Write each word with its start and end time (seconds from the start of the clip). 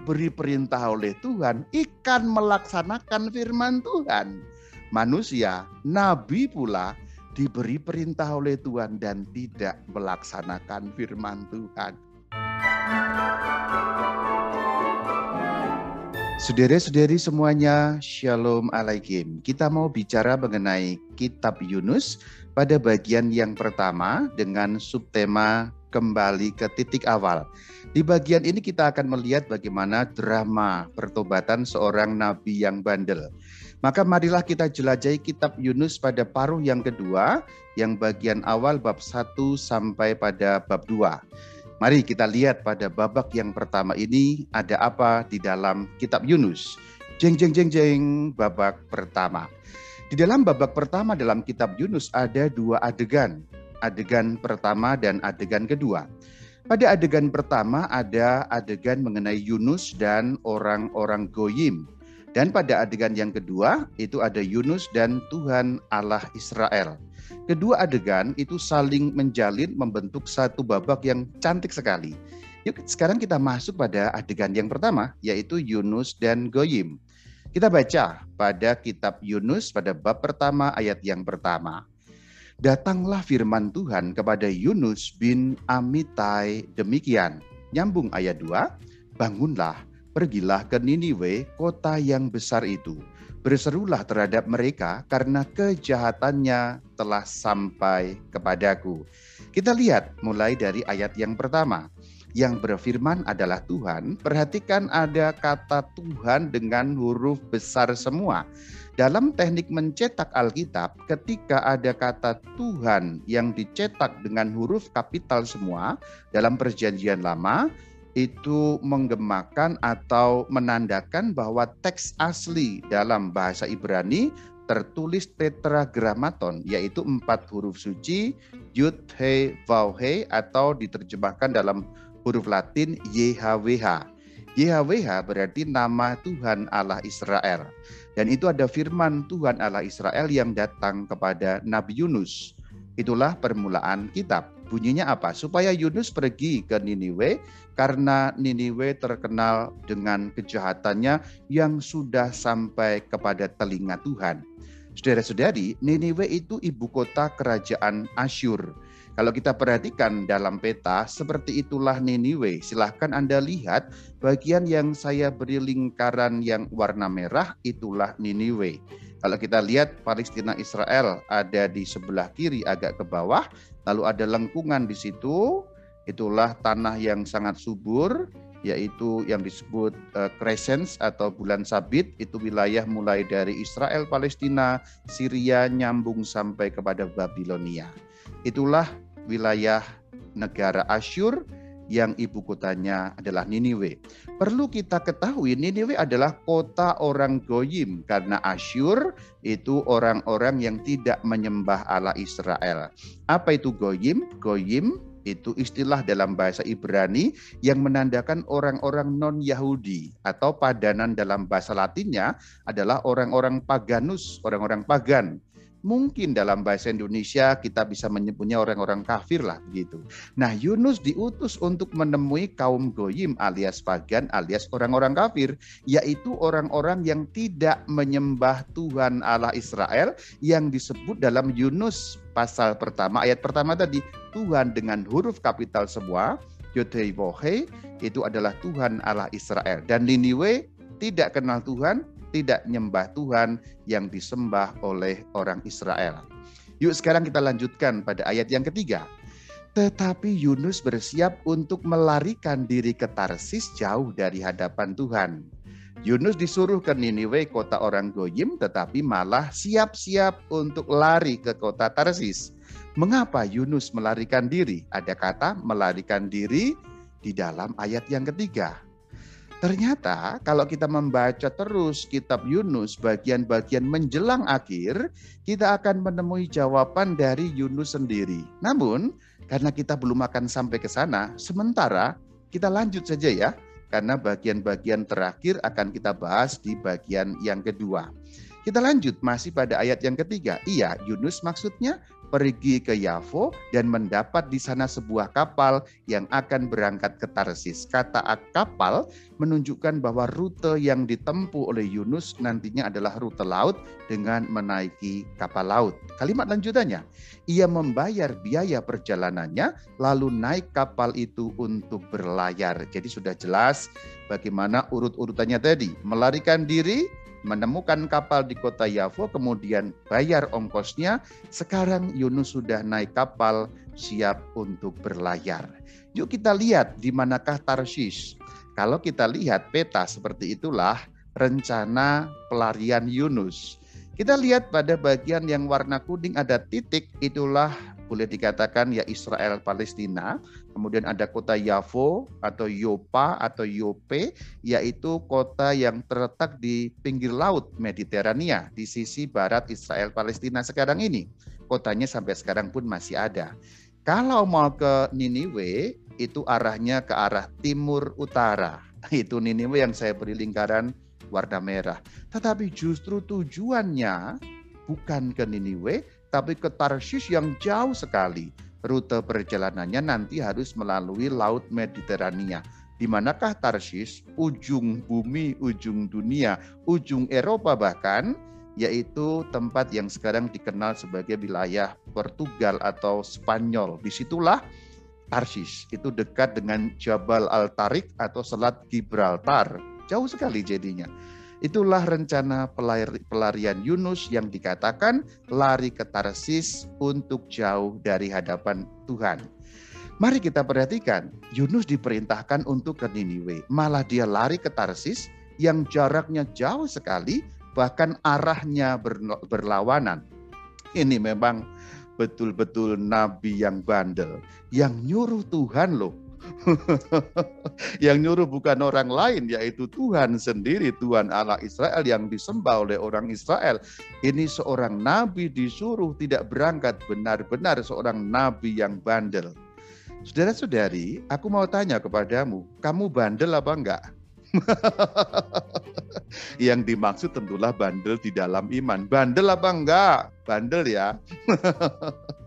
diberi 0.00 0.32
perintah 0.32 0.96
oleh 0.96 1.12
Tuhan, 1.20 1.68
ikan 1.76 2.24
melaksanakan 2.24 3.28
firman 3.36 3.84
Tuhan. 3.84 4.40
Manusia, 4.96 5.68
nabi 5.84 6.48
pula 6.48 6.96
diberi 7.36 7.76
perintah 7.76 8.32
oleh 8.32 8.56
Tuhan 8.56 8.96
dan 8.96 9.28
tidak 9.36 9.76
melaksanakan 9.92 10.96
firman 10.96 11.44
Tuhan. 11.52 12.00
Saudara-saudari 16.40 17.20
semuanya, 17.20 18.00
Shalom 18.00 18.72
Alaikum. 18.72 19.44
Kita 19.44 19.68
mau 19.68 19.92
bicara 19.92 20.32
mengenai 20.40 20.96
kitab 21.20 21.60
Yunus 21.60 22.24
pada 22.56 22.80
bagian 22.80 23.28
yang 23.28 23.52
pertama 23.52 24.32
dengan 24.32 24.80
subtema 24.80 25.68
kembali 25.90 26.54
ke 26.54 26.70
titik 26.78 27.04
awal. 27.10 27.44
Di 27.90 28.06
bagian 28.06 28.46
ini 28.46 28.62
kita 28.62 28.94
akan 28.94 29.10
melihat 29.10 29.50
bagaimana 29.50 30.06
drama 30.06 30.86
pertobatan 30.94 31.66
seorang 31.66 32.14
nabi 32.14 32.62
yang 32.62 32.80
bandel. 32.86 33.34
Maka 33.82 34.06
marilah 34.06 34.46
kita 34.46 34.70
jelajahi 34.70 35.18
kitab 35.18 35.58
Yunus 35.58 35.98
pada 35.98 36.22
paruh 36.22 36.62
yang 36.62 36.86
kedua, 36.86 37.42
yang 37.74 37.98
bagian 37.98 38.46
awal 38.46 38.78
bab 38.78 39.02
1 39.02 39.34
sampai 39.58 40.14
pada 40.14 40.62
bab 40.62 40.86
2. 40.86 41.02
Mari 41.80 42.04
kita 42.04 42.28
lihat 42.28 42.60
pada 42.60 42.92
babak 42.92 43.32
yang 43.32 43.56
pertama 43.56 43.96
ini 43.96 44.44
ada 44.52 44.76
apa 44.78 45.24
di 45.24 45.40
dalam 45.40 45.88
kitab 45.96 46.28
Yunus. 46.28 46.76
Jeng 47.16 47.40
jeng 47.40 47.56
jeng 47.56 47.72
jeng 47.72 48.02
babak 48.36 48.84
pertama. 48.92 49.48
Di 50.12 50.14
dalam 50.18 50.44
babak 50.44 50.76
pertama 50.76 51.16
dalam 51.16 51.40
kitab 51.40 51.80
Yunus 51.80 52.12
ada 52.12 52.52
dua 52.52 52.78
adegan 52.84 53.40
adegan 53.80 54.40
pertama 54.40 54.96
dan 54.96 55.20
adegan 55.24 55.68
kedua. 55.68 56.08
Pada 56.70 56.94
adegan 56.94 57.34
pertama 57.34 57.90
ada 57.90 58.46
adegan 58.46 59.02
mengenai 59.02 59.34
Yunus 59.34 59.90
dan 59.98 60.38
orang-orang 60.46 61.26
Goyim. 61.34 61.90
Dan 62.30 62.54
pada 62.54 62.86
adegan 62.86 63.10
yang 63.18 63.34
kedua 63.34 63.90
itu 63.98 64.22
ada 64.22 64.38
Yunus 64.38 64.86
dan 64.94 65.18
Tuhan 65.34 65.82
Allah 65.90 66.22
Israel. 66.38 66.94
Kedua 67.50 67.82
adegan 67.82 68.38
itu 68.38 68.54
saling 68.54 69.10
menjalin 69.18 69.74
membentuk 69.74 70.30
satu 70.30 70.62
babak 70.62 71.02
yang 71.02 71.26
cantik 71.42 71.74
sekali. 71.74 72.14
Yuk 72.62 72.78
sekarang 72.86 73.18
kita 73.18 73.34
masuk 73.34 73.74
pada 73.74 74.14
adegan 74.14 74.54
yang 74.54 74.70
pertama 74.70 75.10
yaitu 75.26 75.58
Yunus 75.58 76.14
dan 76.14 76.54
Goyim. 76.54 77.02
Kita 77.50 77.66
baca 77.66 78.22
pada 78.38 78.78
kitab 78.78 79.18
Yunus 79.26 79.74
pada 79.74 79.90
bab 79.90 80.22
pertama 80.22 80.70
ayat 80.78 81.02
yang 81.02 81.26
pertama 81.26 81.89
datanglah 82.60 83.24
firman 83.24 83.72
Tuhan 83.72 84.12
kepada 84.12 84.46
Yunus 84.46 85.16
bin 85.16 85.56
Amitai 85.64 86.68
demikian. 86.76 87.40
Nyambung 87.72 88.12
ayat 88.12 88.36
2, 88.44 89.16
bangunlah, 89.16 89.80
pergilah 90.12 90.68
ke 90.68 90.76
Niniwe, 90.76 91.48
kota 91.56 91.96
yang 91.96 92.28
besar 92.28 92.68
itu. 92.68 93.00
Berserulah 93.40 94.04
terhadap 94.04 94.44
mereka 94.44 95.00
karena 95.08 95.48
kejahatannya 95.48 96.84
telah 96.92 97.24
sampai 97.24 98.20
kepadaku. 98.28 99.08
Kita 99.48 99.72
lihat 99.72 100.20
mulai 100.20 100.52
dari 100.52 100.84
ayat 100.84 101.16
yang 101.16 101.32
pertama. 101.32 101.88
Yang 102.36 102.62
berfirman 102.62 103.24
adalah 103.24 103.64
Tuhan. 103.64 104.20
Perhatikan 104.20 104.92
ada 104.92 105.32
kata 105.32 105.82
Tuhan 105.96 106.52
dengan 106.52 106.92
huruf 106.94 107.40
besar 107.48 107.90
semua 107.96 108.44
dalam 108.98 109.30
teknik 109.34 109.70
mencetak 109.70 110.30
Alkitab, 110.34 110.98
ketika 111.06 111.62
ada 111.62 111.94
kata 111.94 112.42
Tuhan 112.58 113.22
yang 113.30 113.54
dicetak 113.54 114.10
dengan 114.26 114.50
huruf 114.50 114.90
kapital 114.90 115.46
semua 115.46 115.94
dalam 116.34 116.58
Perjanjian 116.58 117.22
Lama, 117.22 117.70
itu 118.18 118.82
menggemakan 118.82 119.78
atau 119.86 120.42
menandakan 120.50 121.30
bahwa 121.30 121.70
teks 121.86 122.18
asli 122.18 122.82
dalam 122.90 123.30
bahasa 123.30 123.70
Ibrani 123.70 124.34
tertulis 124.66 125.26
tetragrammaton, 125.34 126.62
yaitu 126.62 127.02
empat 127.02 127.50
huruf 127.50 127.78
suci, 127.78 128.38
yud, 128.70 128.94
he, 129.18 129.58
vav, 129.66 129.98
he, 129.98 130.26
atau 130.30 130.74
diterjemahkan 130.78 131.50
dalam 131.50 131.82
huruf 132.22 132.46
Latin 132.46 132.94
YHWH. 133.10 134.06
YHWH 134.54 135.10
berarti 135.26 135.62
nama 135.66 136.14
Tuhan 136.22 136.70
Allah 136.70 137.02
Israel. 137.02 137.70
Dan 138.20 138.28
itu 138.28 138.52
ada 138.52 138.68
firman 138.68 139.24
Tuhan 139.32 139.64
Allah 139.64 139.80
Israel 139.80 140.28
yang 140.28 140.52
datang 140.52 141.08
kepada 141.08 141.64
Nabi 141.64 142.04
Yunus. 142.04 142.52
Itulah 143.00 143.32
permulaan 143.32 144.12
kitab. 144.12 144.52
Bunyinya 144.68 145.08
apa? 145.08 145.32
Supaya 145.32 145.72
Yunus 145.72 146.12
pergi 146.12 146.60
ke 146.60 146.76
Niniwe 146.76 147.40
karena 147.80 148.28
Niniwe 148.36 148.92
terkenal 149.00 149.72
dengan 149.88 150.28
kejahatannya 150.36 151.16
yang 151.48 151.80
sudah 151.80 152.28
sampai 152.28 153.00
kepada 153.08 153.48
telinga 153.56 153.96
Tuhan. 154.04 154.44
Saudara-saudari, 155.00 155.80
Niniwe 155.80 156.28
itu 156.28 156.60
ibu 156.60 156.92
kota 156.92 157.32
kerajaan 157.32 158.04
Asyur 158.20 158.76
kalau 159.20 159.36
kita 159.36 159.52
perhatikan 159.52 160.24
dalam 160.24 160.56
peta, 160.56 161.04
seperti 161.04 161.60
itulah 161.60 162.00
Niniwe. 162.00 162.64
Silahkan 162.64 163.12
Anda 163.12 163.36
lihat 163.36 163.92
bagian 164.16 164.64
yang 164.64 164.96
saya 164.96 165.28
beri 165.28 165.60
lingkaran 165.60 166.40
yang 166.40 166.64
warna 166.72 167.04
merah, 167.04 167.52
itulah 167.60 168.16
Niniwe. 168.16 168.80
Kalau 169.20 169.36
kita 169.36 169.60
lihat 169.60 170.00
Palestina 170.08 170.56
Israel 170.56 171.20
ada 171.28 171.68
di 171.68 171.84
sebelah 171.84 172.32
kiri 172.32 172.64
agak 172.64 172.96
ke 172.96 173.04
bawah, 173.04 173.44
lalu 173.84 174.08
ada 174.08 174.24
lengkungan 174.24 174.88
di 174.88 174.96
situ, 174.96 175.68
itulah 176.08 176.56
tanah 176.64 176.96
yang 176.96 177.28
sangat 177.28 177.60
subur, 177.60 178.24
yaitu 178.64 179.28
yang 179.28 179.44
disebut 179.44 179.92
uh, 180.16 180.32
crescents 180.40 180.96
atau 180.96 181.28
bulan 181.28 181.60
sabit 181.60 182.16
itu 182.16 182.40
wilayah 182.40 182.88
mulai 182.88 183.20
dari 183.28 183.52
Israel 183.60 184.08
Palestina 184.08 184.80
Syria 185.12 185.68
nyambung 185.68 186.24
sampai 186.24 186.72
kepada 186.72 187.04
Babilonia 187.04 187.92
Itulah 188.40 188.88
wilayah 189.30 189.86
negara 190.34 190.82
Asyur 190.90 191.46
yang 191.90 192.14
ibu 192.18 192.38
kotanya 192.42 193.18
adalah 193.18 193.42
Niniwe. 193.46 193.98
Perlu 194.38 194.70
kita 194.70 195.02
ketahui 195.02 195.58
Niniwe 195.58 195.98
adalah 195.98 196.38
kota 196.46 196.94
orang 197.02 197.42
Goyim 197.42 198.06
karena 198.06 198.38
Asyur 198.46 199.14
itu 199.42 199.82
orang-orang 199.86 200.62
yang 200.62 200.76
tidak 200.86 201.18
menyembah 201.26 201.82
Allah 201.90 202.14
Israel. 202.14 202.94
Apa 203.26 203.58
itu 203.58 203.74
Goyim? 203.74 204.22
Goyim 204.38 205.02
itu 205.28 205.52
istilah 205.58 206.00
dalam 206.06 206.32
bahasa 206.38 206.64
Ibrani 206.64 207.34
yang 207.60 207.84
menandakan 207.84 208.46
orang-orang 208.48 209.20
non-Yahudi 209.20 210.16
atau 210.24 210.56
padanan 210.56 211.12
dalam 211.12 211.44
bahasa 211.44 211.76
Latinnya 211.76 212.40
adalah 212.64 213.04
orang-orang 213.04 213.60
paganus, 213.66 214.40
orang-orang 214.46 214.86
pagan 214.86 215.42
mungkin 215.80 216.36
dalam 216.36 216.60
bahasa 216.60 216.92
Indonesia 216.92 217.56
kita 217.56 217.88
bisa 217.88 218.06
menyebutnya 218.12 218.60
orang-orang 218.60 219.04
kafir 219.04 219.40
lah 219.40 219.60
begitu. 219.70 220.00
Nah 220.36 220.52
Yunus 220.56 221.00
diutus 221.00 221.56
untuk 221.60 221.92
menemui 221.96 222.52
kaum 222.54 222.92
goyim 222.92 223.36
alias 223.40 223.80
pagan 223.80 224.28
alias 224.32 224.68
orang-orang 224.72 225.16
kafir 225.16 225.56
yaitu 225.88 226.36
orang-orang 226.38 227.04
yang 227.04 227.24
tidak 227.32 227.82
menyembah 227.88 228.64
Tuhan 228.76 229.24
Allah 229.24 229.52
Israel 229.56 230.14
yang 230.44 230.68
disebut 230.68 231.20
dalam 231.20 231.52
Yunus 231.56 232.20
pasal 232.36 232.76
pertama 232.78 233.24
ayat 233.26 233.42
pertama 233.42 233.74
tadi 233.74 234.04
Tuhan 234.36 234.72
dengan 234.76 235.02
huruf 235.08 235.42
kapital 235.42 235.90
semua 235.90 236.38
Yodheivohe 236.78 237.66
itu 237.98 238.20
adalah 238.22 238.54
Tuhan 238.62 239.02
Allah 239.02 239.26
Israel 239.34 239.82
dan 239.84 240.06
Niniwe 240.06 240.70
tidak 241.02 241.34
kenal 241.34 241.58
Tuhan 241.64 242.06
tidak 242.30 242.66
nyembah 242.66 243.10
Tuhan 243.12 243.58
yang 243.86 244.10
disembah 244.10 244.74
oleh 244.82 245.22
orang 245.34 245.62
Israel. 245.66 246.26
Yuk 246.80 246.96
sekarang 246.96 247.28
kita 247.28 247.44
lanjutkan 247.44 248.00
pada 248.00 248.24
ayat 248.24 248.48
yang 248.48 248.64
ketiga. 248.64 249.04
Tetapi 249.70 250.34
Yunus 250.34 250.82
bersiap 250.82 251.38
untuk 251.46 251.86
melarikan 251.86 252.66
diri 252.66 252.90
ke 252.90 253.06
Tarsis 253.06 253.70
jauh 253.78 254.10
dari 254.10 254.42
hadapan 254.42 254.98
Tuhan. 254.98 255.46
Yunus 256.00 256.34
disuruh 256.34 256.80
ke 256.80 256.96
Niniwe 256.96 257.44
kota 257.52 257.76
orang 257.76 258.08
Goyim 258.10 258.56
tetapi 258.56 259.04
malah 259.04 259.52
siap-siap 259.52 260.48
untuk 260.48 260.88
lari 260.88 261.36
ke 261.38 261.54
kota 261.54 261.92
Tarsis. 261.92 262.56
Mengapa 262.98 263.46
Yunus 263.46 263.92
melarikan 263.94 264.48
diri? 264.50 264.82
Ada 264.90 265.14
kata 265.14 265.60
melarikan 265.60 266.26
diri 266.26 266.74
di 267.20 267.30
dalam 267.36 267.76
ayat 267.76 268.08
yang 268.08 268.24
ketiga. 268.26 268.89
Ternyata 269.60 270.40
kalau 270.40 270.64
kita 270.64 270.88
membaca 270.88 271.52
terus 271.52 272.08
kitab 272.08 272.48
Yunus 272.48 272.96
bagian-bagian 272.96 273.84
menjelang 273.84 274.40
akhir, 274.48 275.12
kita 275.44 275.76
akan 275.76 276.00
menemui 276.00 276.48
jawaban 276.48 277.12
dari 277.12 277.52
Yunus 277.52 277.92
sendiri. 277.92 278.40
Namun, 278.64 279.12
karena 279.52 279.68
kita 279.68 280.00
belum 280.00 280.24
akan 280.24 280.48
sampai 280.48 280.80
ke 280.80 280.88
sana, 280.88 281.36
sementara 281.36 282.16
kita 282.48 282.72
lanjut 282.72 283.04
saja 283.04 283.28
ya, 283.28 283.50
karena 283.92 284.16
bagian-bagian 284.16 285.04
terakhir 285.04 285.60
akan 285.60 285.92
kita 285.92 286.16
bahas 286.16 286.56
di 286.56 286.72
bagian 286.80 287.36
yang 287.44 287.60
kedua. 287.60 288.08
Kita 288.64 288.80
lanjut 288.80 289.20
masih 289.20 289.52
pada 289.52 289.76
ayat 289.76 290.00
yang 290.00 290.16
ketiga. 290.16 290.56
Iya, 290.64 290.96
Yunus 291.04 291.44
maksudnya 291.44 292.00
pergi 292.30 292.78
ke 292.78 292.94
Yavo 292.94 293.50
dan 293.74 293.90
mendapat 293.90 294.48
di 294.48 294.56
sana 294.56 294.86
sebuah 294.86 295.34
kapal 295.34 295.82
yang 296.06 296.30
akan 296.30 296.70
berangkat 296.70 297.18
ke 297.18 297.26
Tarsis. 297.34 297.84
Kata 297.90 298.22
kapal 298.54 299.10
menunjukkan 299.42 299.98
bahwa 299.98 300.30
rute 300.38 300.78
yang 300.78 301.04
ditempuh 301.04 301.74
oleh 301.74 301.84
Yunus 301.84 302.38
nantinya 302.38 302.86
adalah 302.86 303.18
rute 303.18 303.42
laut 303.42 303.76
dengan 304.06 304.46
menaiki 304.46 305.26
kapal 305.36 305.66
laut. 305.66 305.94
Kalimat 306.16 306.46
lanjutannya, 306.46 307.02
ia 307.50 307.66
membayar 307.66 308.30
biaya 308.46 308.78
perjalanannya 308.78 309.74
lalu 309.98 310.30
naik 310.30 310.70
kapal 310.70 311.10
itu 311.18 311.50
untuk 311.58 312.06
berlayar. 312.14 312.86
Jadi 312.88 313.10
sudah 313.10 313.34
jelas 313.34 313.90
bagaimana 314.30 314.86
urut-urutannya 314.94 315.58
tadi. 315.58 315.90
Melarikan 316.06 316.64
diri, 316.64 317.10
menemukan 317.42 318.08
kapal 318.10 318.44
di 318.44 318.56
kota 318.56 318.84
Yavo, 318.84 319.28
kemudian 319.30 319.92
bayar 320.08 320.48
ongkosnya. 320.52 321.20
Sekarang 321.48 322.12
Yunus 322.12 322.52
sudah 322.52 322.84
naik 322.84 323.16
kapal, 323.16 323.68
siap 323.96 324.40
untuk 324.56 324.96
berlayar. 325.00 325.68
Yuk 326.16 326.32
kita 326.32 326.50
lihat 326.50 326.98
di 326.98 327.14
manakah 327.14 327.60
Tarsis. 327.62 328.34
Kalau 328.74 328.98
kita 328.98 329.28
lihat 329.30 329.70
peta 329.70 330.06
seperti 330.08 330.56
itulah 330.58 330.98
rencana 331.38 332.30
pelarian 332.50 333.06
Yunus. 333.06 333.78
Kita 334.18 334.36
lihat 334.36 334.68
pada 334.68 335.00
bagian 335.00 335.48
yang 335.48 335.64
warna 335.64 335.96
kuning 335.96 336.36
ada 336.36 336.60
titik, 336.60 337.08
itulah 337.24 337.72
boleh 338.10 338.26
dikatakan 338.26 338.90
ya 338.90 339.06
Israel 339.06 339.62
Palestina. 339.62 340.42
Kemudian 340.80 341.04
ada 341.04 341.28
kota 341.28 341.60
Yavo 341.60 342.24
atau 342.40 342.64
Yopa 342.64 343.36
atau 343.36 343.68
Yope 343.68 344.32
yaitu 344.64 345.20
kota 345.28 345.76
yang 345.76 346.00
terletak 346.08 346.56
di 346.56 346.88
pinggir 347.04 347.36
laut 347.36 347.68
Mediterania 347.76 348.72
di 348.72 348.88
sisi 348.88 349.28
barat 349.28 349.68
Israel 349.68 350.08
Palestina 350.08 350.64
sekarang 350.64 351.04
ini. 351.04 351.28
Kotanya 351.68 352.08
sampai 352.08 352.32
sekarang 352.32 352.72
pun 352.72 352.88
masih 352.88 353.20
ada. 353.20 353.52
Kalau 354.08 354.48
mau 354.48 354.72
ke 354.72 355.12
Niniwe 355.12 356.00
itu 356.16 356.48
arahnya 356.48 357.04
ke 357.04 357.12
arah 357.12 357.52
timur 357.60 358.16
utara. 358.16 358.80
Itu 359.12 359.36
Niniwe 359.36 359.84
yang 359.84 359.92
saya 359.92 360.16
beri 360.16 360.32
lingkaran 360.32 360.96
warna 361.28 361.60
merah. 361.60 362.00
Tetapi 362.32 362.72
justru 362.72 363.20
tujuannya 363.20 364.40
bukan 364.88 365.36
ke 365.36 365.44
Niniwe, 365.44 366.08
tapi 366.32 366.56
ke 366.56 366.72
Tarsis 366.72 367.28
yang 367.28 367.52
jauh 367.60 367.92
sekali. 367.92 368.48
Rute 368.80 369.20
perjalanannya 369.20 370.00
nanti 370.00 370.40
harus 370.40 370.72
melalui 370.72 371.28
Laut 371.28 371.64
Mediterania. 371.68 372.64
Di 373.00 373.08
manakah 373.08 373.56
Tarsis? 373.56 374.20
Ujung 374.36 375.00
bumi, 375.04 375.56
ujung 375.60 376.08
dunia, 376.08 376.60
ujung 376.84 377.24
Eropa 377.32 377.72
bahkan, 377.72 378.36
yaitu 378.76 379.44
tempat 379.52 379.88
yang 379.92 380.08
sekarang 380.08 380.52
dikenal 380.52 380.92
sebagai 380.96 381.40
wilayah 381.40 381.96
Portugal 382.12 382.76
atau 382.80 383.24
Spanyol. 383.24 384.00
Di 384.04 384.12
situlah 384.12 384.60
Tarsis, 385.28 385.88
itu 385.92 386.12
dekat 386.12 386.56
dengan 386.56 386.92
Jabal 386.96 387.48
Al-Tarik 387.48 388.12
atau 388.16 388.44
Selat 388.44 388.84
Gibraltar. 388.92 389.80
Jauh 390.10 390.26
sekali 390.26 390.64
jadinya. 390.64 391.06
Itulah 391.60 392.08
rencana 392.08 392.72
pelarian 393.28 393.84
Yunus 393.84 394.32
yang 394.32 394.48
dikatakan 394.48 395.20
lari 395.52 395.92
ke 395.92 396.08
Tarsis 396.08 396.88
untuk 397.04 397.44
jauh 397.52 398.00
dari 398.00 398.32
hadapan 398.32 398.88
Tuhan. 399.04 399.44
Mari 400.20 400.40
kita 400.40 400.64
perhatikan, 400.64 401.28
Yunus 401.52 401.84
diperintahkan 401.84 402.64
untuk 402.64 403.04
ke 403.04 403.08
Niniwe, 403.12 403.64
malah 403.68 404.00
dia 404.04 404.24
lari 404.24 404.56
ke 404.56 404.72
Tarsis 404.72 405.28
yang 405.60 405.84
jaraknya 405.92 406.48
jauh 406.56 406.88
sekali, 406.88 407.44
bahkan 407.76 408.16
arahnya 408.24 408.96
berlawanan. 409.48 410.24
Ini 410.96 411.20
memang 411.20 411.64
betul-betul 412.16 412.96
nabi 412.96 413.60
yang 413.60 413.84
bandel, 413.84 414.40
yang 414.72 414.96
nyuruh 415.04 415.44
Tuhan 415.52 415.96
loh 415.96 416.16
yang 418.04 418.20
nyuruh 418.20 418.48
bukan 418.48 418.80
orang 418.80 419.08
lain 419.08 419.48
yaitu 419.48 419.88
Tuhan 419.88 420.36
sendiri, 420.36 420.92
Tuhan 420.96 421.32
Allah 421.32 421.60
Israel 421.60 422.04
yang 422.04 422.28
disembah 422.28 422.84
oleh 422.84 422.98
orang 423.00 423.28
Israel. 423.28 423.80
Ini 424.24 424.48
seorang 424.48 425.00
nabi 425.00 425.48
disuruh 425.48 426.16
tidak 426.16 426.48
berangkat 426.52 427.00
benar-benar 427.08 427.80
seorang 427.84 428.20
nabi 428.20 428.76
yang 428.76 429.00
bandel. 429.00 429.52
Saudara-saudari, 430.20 431.24
aku 431.32 431.48
mau 431.48 431.64
tanya 431.64 431.96
kepadamu, 431.96 432.68
kamu 432.84 433.08
bandel 433.08 433.56
apa 433.56 433.72
enggak? 433.72 434.02
yang 436.60 436.84
dimaksud 436.84 437.32
tentulah 437.32 437.72
bandel 437.72 438.20
di 438.20 438.28
dalam 438.34 438.68
iman. 438.68 439.08
Bandel 439.08 439.48
apa 439.48 439.68
enggak? 439.72 440.18
Bandel 440.44 440.84
ya. 440.90 441.16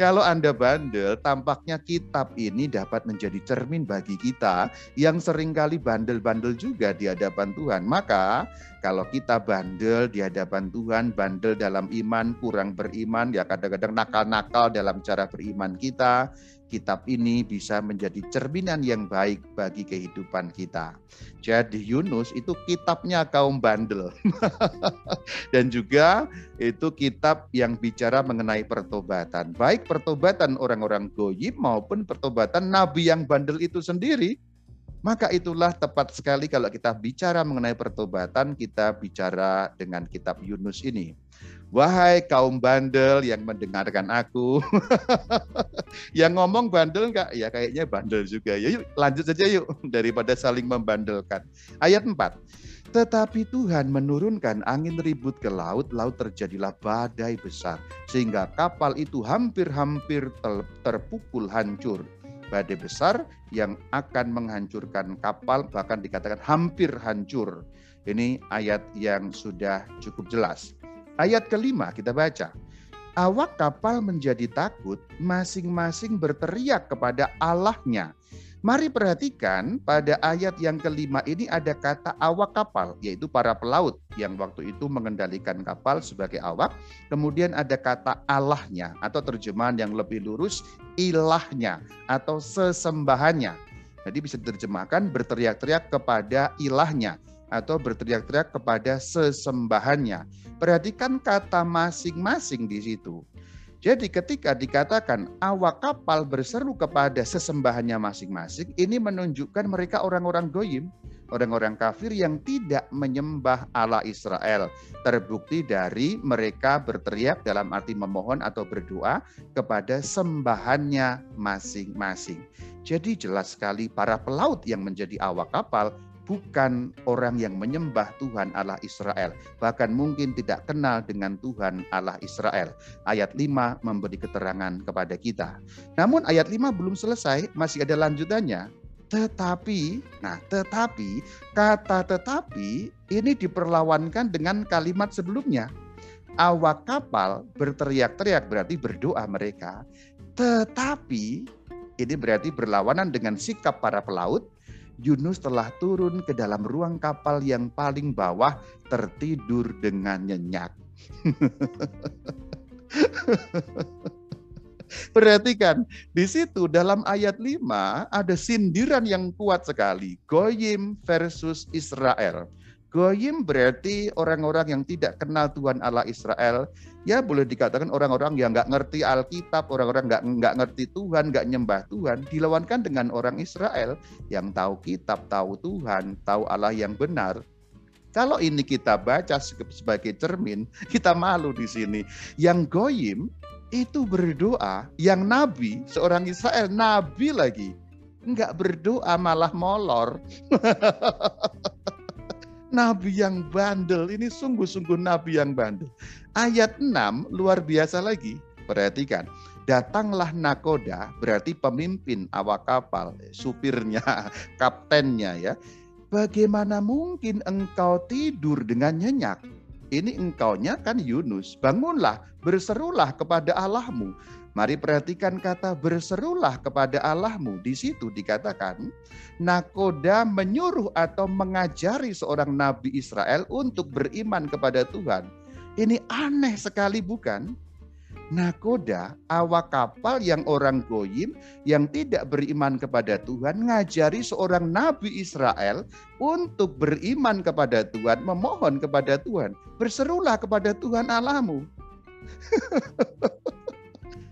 Kalau 0.00 0.24
Anda 0.24 0.50
bandel, 0.50 1.20
tampaknya 1.20 1.78
kitab 1.80 2.34
ini 2.34 2.66
dapat 2.66 3.04
menjadi 3.06 3.38
cermin 3.44 3.84
bagi 3.86 4.16
kita 4.18 4.72
yang 4.96 5.20
sering 5.22 5.52
kali 5.54 5.76
bandel-bandel 5.78 6.56
juga 6.56 6.96
di 6.96 7.06
hadapan 7.06 7.52
Tuhan. 7.54 7.82
Maka 7.86 8.48
kalau 8.80 9.04
kita 9.12 9.36
bandel 9.36 10.08
di 10.08 10.24
hadapan 10.24 10.72
Tuhan, 10.72 11.12
bandel 11.12 11.52
dalam 11.52 11.92
iman, 11.92 12.32
kurang 12.40 12.72
beriman, 12.72 13.28
ya 13.28 13.44
kadang-kadang 13.44 13.92
nakal-nakal 13.92 14.72
dalam 14.72 15.04
cara 15.04 15.28
beriman 15.28 15.76
kita, 15.76 16.32
kitab 16.70 17.02
ini 17.10 17.42
bisa 17.42 17.82
menjadi 17.82 18.22
cerminan 18.30 18.80
yang 18.80 19.10
baik 19.10 19.42
bagi 19.58 19.82
kehidupan 19.82 20.54
kita. 20.54 20.94
Jadi 21.42 21.82
Yunus 21.82 22.30
itu 22.32 22.54
kitabnya 22.64 23.26
kaum 23.26 23.58
bandel. 23.58 24.14
Dan 25.52 25.68
juga 25.68 26.30
itu 26.62 26.88
kitab 26.94 27.50
yang 27.50 27.74
bicara 27.74 28.22
mengenai 28.22 28.62
pertobatan. 28.62 29.52
Baik 29.52 29.84
pertobatan 29.84 30.54
orang-orang 30.56 31.10
goyim 31.12 31.58
maupun 31.58 32.06
pertobatan 32.06 32.70
nabi 32.70 33.10
yang 33.10 33.26
bandel 33.26 33.58
itu 33.58 33.82
sendiri. 33.82 34.38
Maka 35.00 35.32
itulah 35.32 35.72
tepat 35.72 36.12
sekali 36.12 36.44
kalau 36.44 36.68
kita 36.68 36.92
bicara 36.92 37.40
mengenai 37.40 37.72
pertobatan, 37.72 38.52
kita 38.52 38.92
bicara 38.92 39.72
dengan 39.80 40.04
kitab 40.04 40.44
Yunus 40.44 40.84
ini. 40.84 41.16
Wahai 41.70 42.20
kaum 42.26 42.58
bandel 42.58 43.22
yang 43.22 43.46
mendengarkan 43.46 44.10
aku. 44.10 44.58
yang 46.20 46.34
ngomong 46.34 46.66
bandel 46.66 47.14
enggak? 47.14 47.30
Ya 47.30 47.46
kayaknya 47.46 47.86
bandel 47.86 48.26
juga. 48.26 48.58
Ya 48.58 48.74
yuk 48.74 48.84
lanjut 48.98 49.24
saja 49.24 49.46
yuk 49.46 49.70
daripada 49.86 50.34
saling 50.34 50.66
membandelkan. 50.66 51.46
Ayat 51.78 52.02
4. 52.02 52.18
Tetapi 52.90 53.46
Tuhan 53.54 53.86
menurunkan 53.86 54.66
angin 54.66 54.98
ribut 54.98 55.38
ke 55.38 55.46
laut, 55.46 55.94
laut 55.94 56.18
terjadilah 56.18 56.74
badai 56.82 57.38
besar. 57.38 57.78
Sehingga 58.10 58.50
kapal 58.58 58.98
itu 58.98 59.22
hampir-hampir 59.22 60.26
terpukul 60.82 61.46
hancur. 61.46 62.02
Badai 62.50 62.74
besar 62.74 63.24
yang 63.54 63.78
akan 63.94 64.34
menghancurkan 64.34 65.14
kapal 65.22 65.70
bahkan 65.70 66.02
dikatakan 66.02 66.42
hampir 66.42 66.90
hancur. 66.98 67.62
Ini 68.10 68.42
ayat 68.50 68.82
yang 68.98 69.30
sudah 69.30 69.86
cukup 70.02 70.26
jelas. 70.26 70.74
Ayat 71.22 71.46
kelima 71.46 71.94
kita 71.94 72.10
baca. 72.10 72.50
Awak 73.18 73.58
kapal 73.58 73.98
menjadi 74.02 74.46
takut, 74.50 74.98
masing-masing 75.18 76.18
berteriak 76.18 76.86
kepada 76.90 77.30
Allahnya. 77.42 78.14
Mari 78.60 78.92
perhatikan 78.92 79.80
pada 79.80 80.20
ayat 80.20 80.52
yang 80.60 80.76
kelima 80.76 81.24
ini 81.24 81.48
ada 81.48 81.72
kata 81.72 82.12
awak 82.20 82.52
kapal, 82.52 82.92
yaitu 83.00 83.24
para 83.24 83.56
pelaut 83.56 83.96
yang 84.20 84.36
waktu 84.36 84.76
itu 84.76 84.84
mengendalikan 84.84 85.64
kapal 85.64 86.04
sebagai 86.04 86.44
awak. 86.44 86.76
Kemudian 87.08 87.56
ada 87.56 87.72
kata 87.80 88.20
Allahnya 88.28 88.92
atau 89.00 89.24
terjemahan 89.24 89.80
yang 89.80 89.96
lebih 89.96 90.20
lurus 90.20 90.60
ilahnya 91.00 91.80
atau 92.04 92.36
sesembahannya. 92.36 93.56
Jadi 94.04 94.18
bisa 94.20 94.36
diterjemahkan 94.36 95.08
berteriak-teriak 95.08 95.88
kepada 95.88 96.52
ilahnya 96.60 97.16
atau 97.48 97.80
berteriak-teriak 97.80 98.52
kepada 98.52 99.00
sesembahannya. 99.00 100.28
Perhatikan 100.60 101.16
kata 101.16 101.64
masing-masing 101.64 102.68
di 102.68 102.92
situ. 102.92 103.24
Jadi 103.80 104.12
ketika 104.12 104.52
dikatakan 104.52 105.40
awak 105.40 105.80
kapal 105.80 106.28
berseru 106.28 106.76
kepada 106.76 107.24
sesembahannya 107.24 107.96
masing-masing, 107.96 108.76
ini 108.76 109.00
menunjukkan 109.00 109.64
mereka 109.64 110.04
orang-orang 110.04 110.52
goyim, 110.52 110.92
orang-orang 111.32 111.80
kafir 111.80 112.12
yang 112.12 112.36
tidak 112.44 112.84
menyembah 112.92 113.64
Allah 113.72 114.04
Israel. 114.04 114.68
Terbukti 115.00 115.64
dari 115.64 116.20
mereka 116.20 116.76
berteriak 116.76 117.40
dalam 117.40 117.72
arti 117.72 117.96
memohon 117.96 118.44
atau 118.44 118.68
berdoa 118.68 119.24
kepada 119.56 120.04
sembahannya 120.04 121.40
masing-masing. 121.40 122.44
Jadi 122.84 123.16
jelas 123.16 123.56
sekali 123.56 123.88
para 123.88 124.20
pelaut 124.20 124.60
yang 124.68 124.84
menjadi 124.84 125.16
awak 125.24 125.56
kapal 125.56 125.96
bukan 126.30 126.94
orang 127.10 127.42
yang 127.42 127.58
menyembah 127.58 128.14
Tuhan 128.22 128.54
Allah 128.54 128.78
Israel, 128.86 129.34
bahkan 129.58 129.90
mungkin 129.90 130.30
tidak 130.30 130.70
kenal 130.70 131.02
dengan 131.02 131.34
Tuhan 131.42 131.82
Allah 131.90 132.14
Israel. 132.22 132.70
Ayat 133.10 133.34
5 133.34 133.82
memberi 133.82 134.14
keterangan 134.14 134.78
kepada 134.86 135.18
kita. 135.18 135.58
Namun 135.98 136.22
ayat 136.30 136.46
5 136.46 136.70
belum 136.70 136.94
selesai, 136.94 137.50
masih 137.58 137.82
ada 137.82 137.98
lanjutannya. 137.98 138.70
Tetapi, 139.10 139.98
nah 140.22 140.38
tetapi, 140.46 141.18
kata 141.58 142.06
tetapi 142.06 142.94
ini 143.10 143.34
diperlawankan 143.34 144.30
dengan 144.30 144.62
kalimat 144.62 145.10
sebelumnya. 145.10 145.66
awak 146.38 146.86
kapal 146.86 147.42
berteriak-teriak 147.58 148.46
berarti 148.46 148.78
berdoa 148.78 149.26
mereka. 149.26 149.82
Tetapi 150.38 151.24
ini 152.00 152.14
berarti 152.16 152.48
berlawanan 152.48 153.12
dengan 153.12 153.36
sikap 153.36 153.82
para 153.84 154.00
pelaut. 154.00 154.48
Yunus 155.00 155.40
telah 155.40 155.72
turun 155.80 156.20
ke 156.20 156.36
dalam 156.36 156.60
ruang 156.62 157.00
kapal 157.00 157.40
yang 157.40 157.72
paling 157.72 158.12
bawah 158.12 158.60
tertidur 158.92 159.72
dengan 159.80 160.28
nyenyak. 160.28 160.72
Perhatikan, 165.14 165.86
di 166.10 166.26
situ 166.26 166.66
dalam 166.66 167.06
ayat 167.06 167.38
5 167.38 167.62
ada 168.10 168.34
sindiran 168.34 169.06
yang 169.06 169.30
kuat 169.38 169.62
sekali. 169.62 170.18
Goyim 170.26 170.98
versus 171.06 171.70
Israel. 171.70 172.50
Goyim 172.90 173.46
berarti 173.46 174.10
orang-orang 174.18 174.74
yang 174.74 174.82
tidak 174.82 175.22
kenal 175.22 175.46
Tuhan 175.54 175.78
Allah 175.78 176.02
Israel. 176.10 176.66
Ya 177.06 177.22
boleh 177.22 177.46
dikatakan 177.46 177.86
orang-orang 177.86 178.34
yang 178.34 178.50
nggak 178.50 178.66
ngerti 178.66 179.06
Alkitab, 179.06 179.70
orang-orang 179.70 180.10
nggak 180.10 180.22
nggak 180.26 180.54
ngerti 180.58 180.84
Tuhan, 180.90 181.30
nggak 181.30 181.46
nyembah 181.46 181.86
Tuhan. 181.86 182.26
Dilawankan 182.26 182.82
dengan 182.82 183.14
orang 183.14 183.38
Israel 183.38 183.94
yang 184.26 184.50
tahu 184.50 184.74
kitab, 184.82 185.22
tahu 185.30 185.54
Tuhan, 185.62 186.18
tahu 186.26 186.50
Allah 186.50 186.74
yang 186.74 186.98
benar. 186.98 187.38
Kalau 188.10 188.42
ini 188.42 188.66
kita 188.66 188.98
baca 188.98 189.38
sebagai 189.70 190.18
cermin, 190.18 190.66
kita 190.92 191.14
malu 191.14 191.54
di 191.54 191.70
sini. 191.70 192.02
Yang 192.42 192.66
goyim 192.74 193.30
itu 193.70 194.02
berdoa, 194.02 194.90
yang 194.98 195.30
nabi, 195.30 195.86
seorang 195.86 196.26
Israel, 196.26 196.66
nabi 196.66 197.30
lagi. 197.30 197.70
Enggak 198.26 198.58
berdoa 198.58 199.14
malah 199.14 199.54
molor. 199.54 200.18
nabi 202.70 203.20
yang 203.20 203.46
bandel, 203.50 204.08
ini 204.10 204.30
sungguh-sungguh 204.30 204.98
nabi 204.98 205.38
yang 205.38 205.54
bandel. 205.54 205.90
Ayat 206.34 206.78
6 206.78 207.30
luar 207.34 207.62
biasa 207.62 208.02
lagi. 208.02 208.38
Perhatikan, 208.70 209.26
datanglah 209.66 210.30
nakoda 210.30 211.10
berarti 211.18 211.52
pemimpin 211.58 212.30
awak 212.30 212.70
kapal, 212.70 213.18
supirnya, 213.34 214.02
kaptennya 214.62 215.34
ya 215.34 215.54
Bagaimana 216.10 216.82
mungkin 216.82 217.38
engkau 217.46 218.02
tidur 218.10 218.66
dengan 218.66 218.98
nyenyak? 218.98 219.46
Ini 219.94 220.18
engkaunya 220.18 220.74
kan 220.82 220.98
Yunus. 220.98 221.54
Bangunlah, 221.62 222.18
berserulah 222.42 223.14
kepada 223.14 223.54
Allahmu. 223.54 224.10
Mari 224.58 224.74
perhatikan 224.74 225.38
kata 225.38 225.78
berserulah 225.78 226.58
kepada 226.58 226.98
Allahmu. 227.06 227.62
Di 227.62 227.74
situ 227.74 228.10
dikatakan, 228.10 228.90
nakoda 229.38 230.26
menyuruh 230.26 230.90
atau 230.98 231.30
mengajari 231.30 232.10
seorang 232.10 232.50
nabi 232.50 232.90
Israel 232.94 233.46
untuk 233.46 233.94
beriman 233.94 234.50
kepada 234.50 234.82
Tuhan. 234.90 235.30
Ini 235.78 236.02
aneh 236.10 236.58
sekali 236.58 236.98
bukan? 236.98 237.54
nakoda, 238.30 239.18
awak 239.26 239.74
kapal 239.74 240.22
yang 240.22 240.46
orang 240.46 240.86
goyim 240.86 241.34
yang 241.66 241.90
tidak 241.90 242.30
beriman 242.30 242.78
kepada 242.78 243.18
Tuhan, 243.20 243.66
ngajari 243.66 244.22
seorang 244.22 244.70
nabi 244.70 245.10
Israel 245.18 245.84
untuk 246.22 246.78
beriman 246.78 247.42
kepada 247.42 247.84
Tuhan, 247.90 248.22
memohon 248.22 248.78
kepada 248.78 249.18
Tuhan. 249.20 249.52
Berserulah 249.76 250.38
kepada 250.38 250.72
Tuhan 250.72 251.10
Allahmu. 251.10 251.66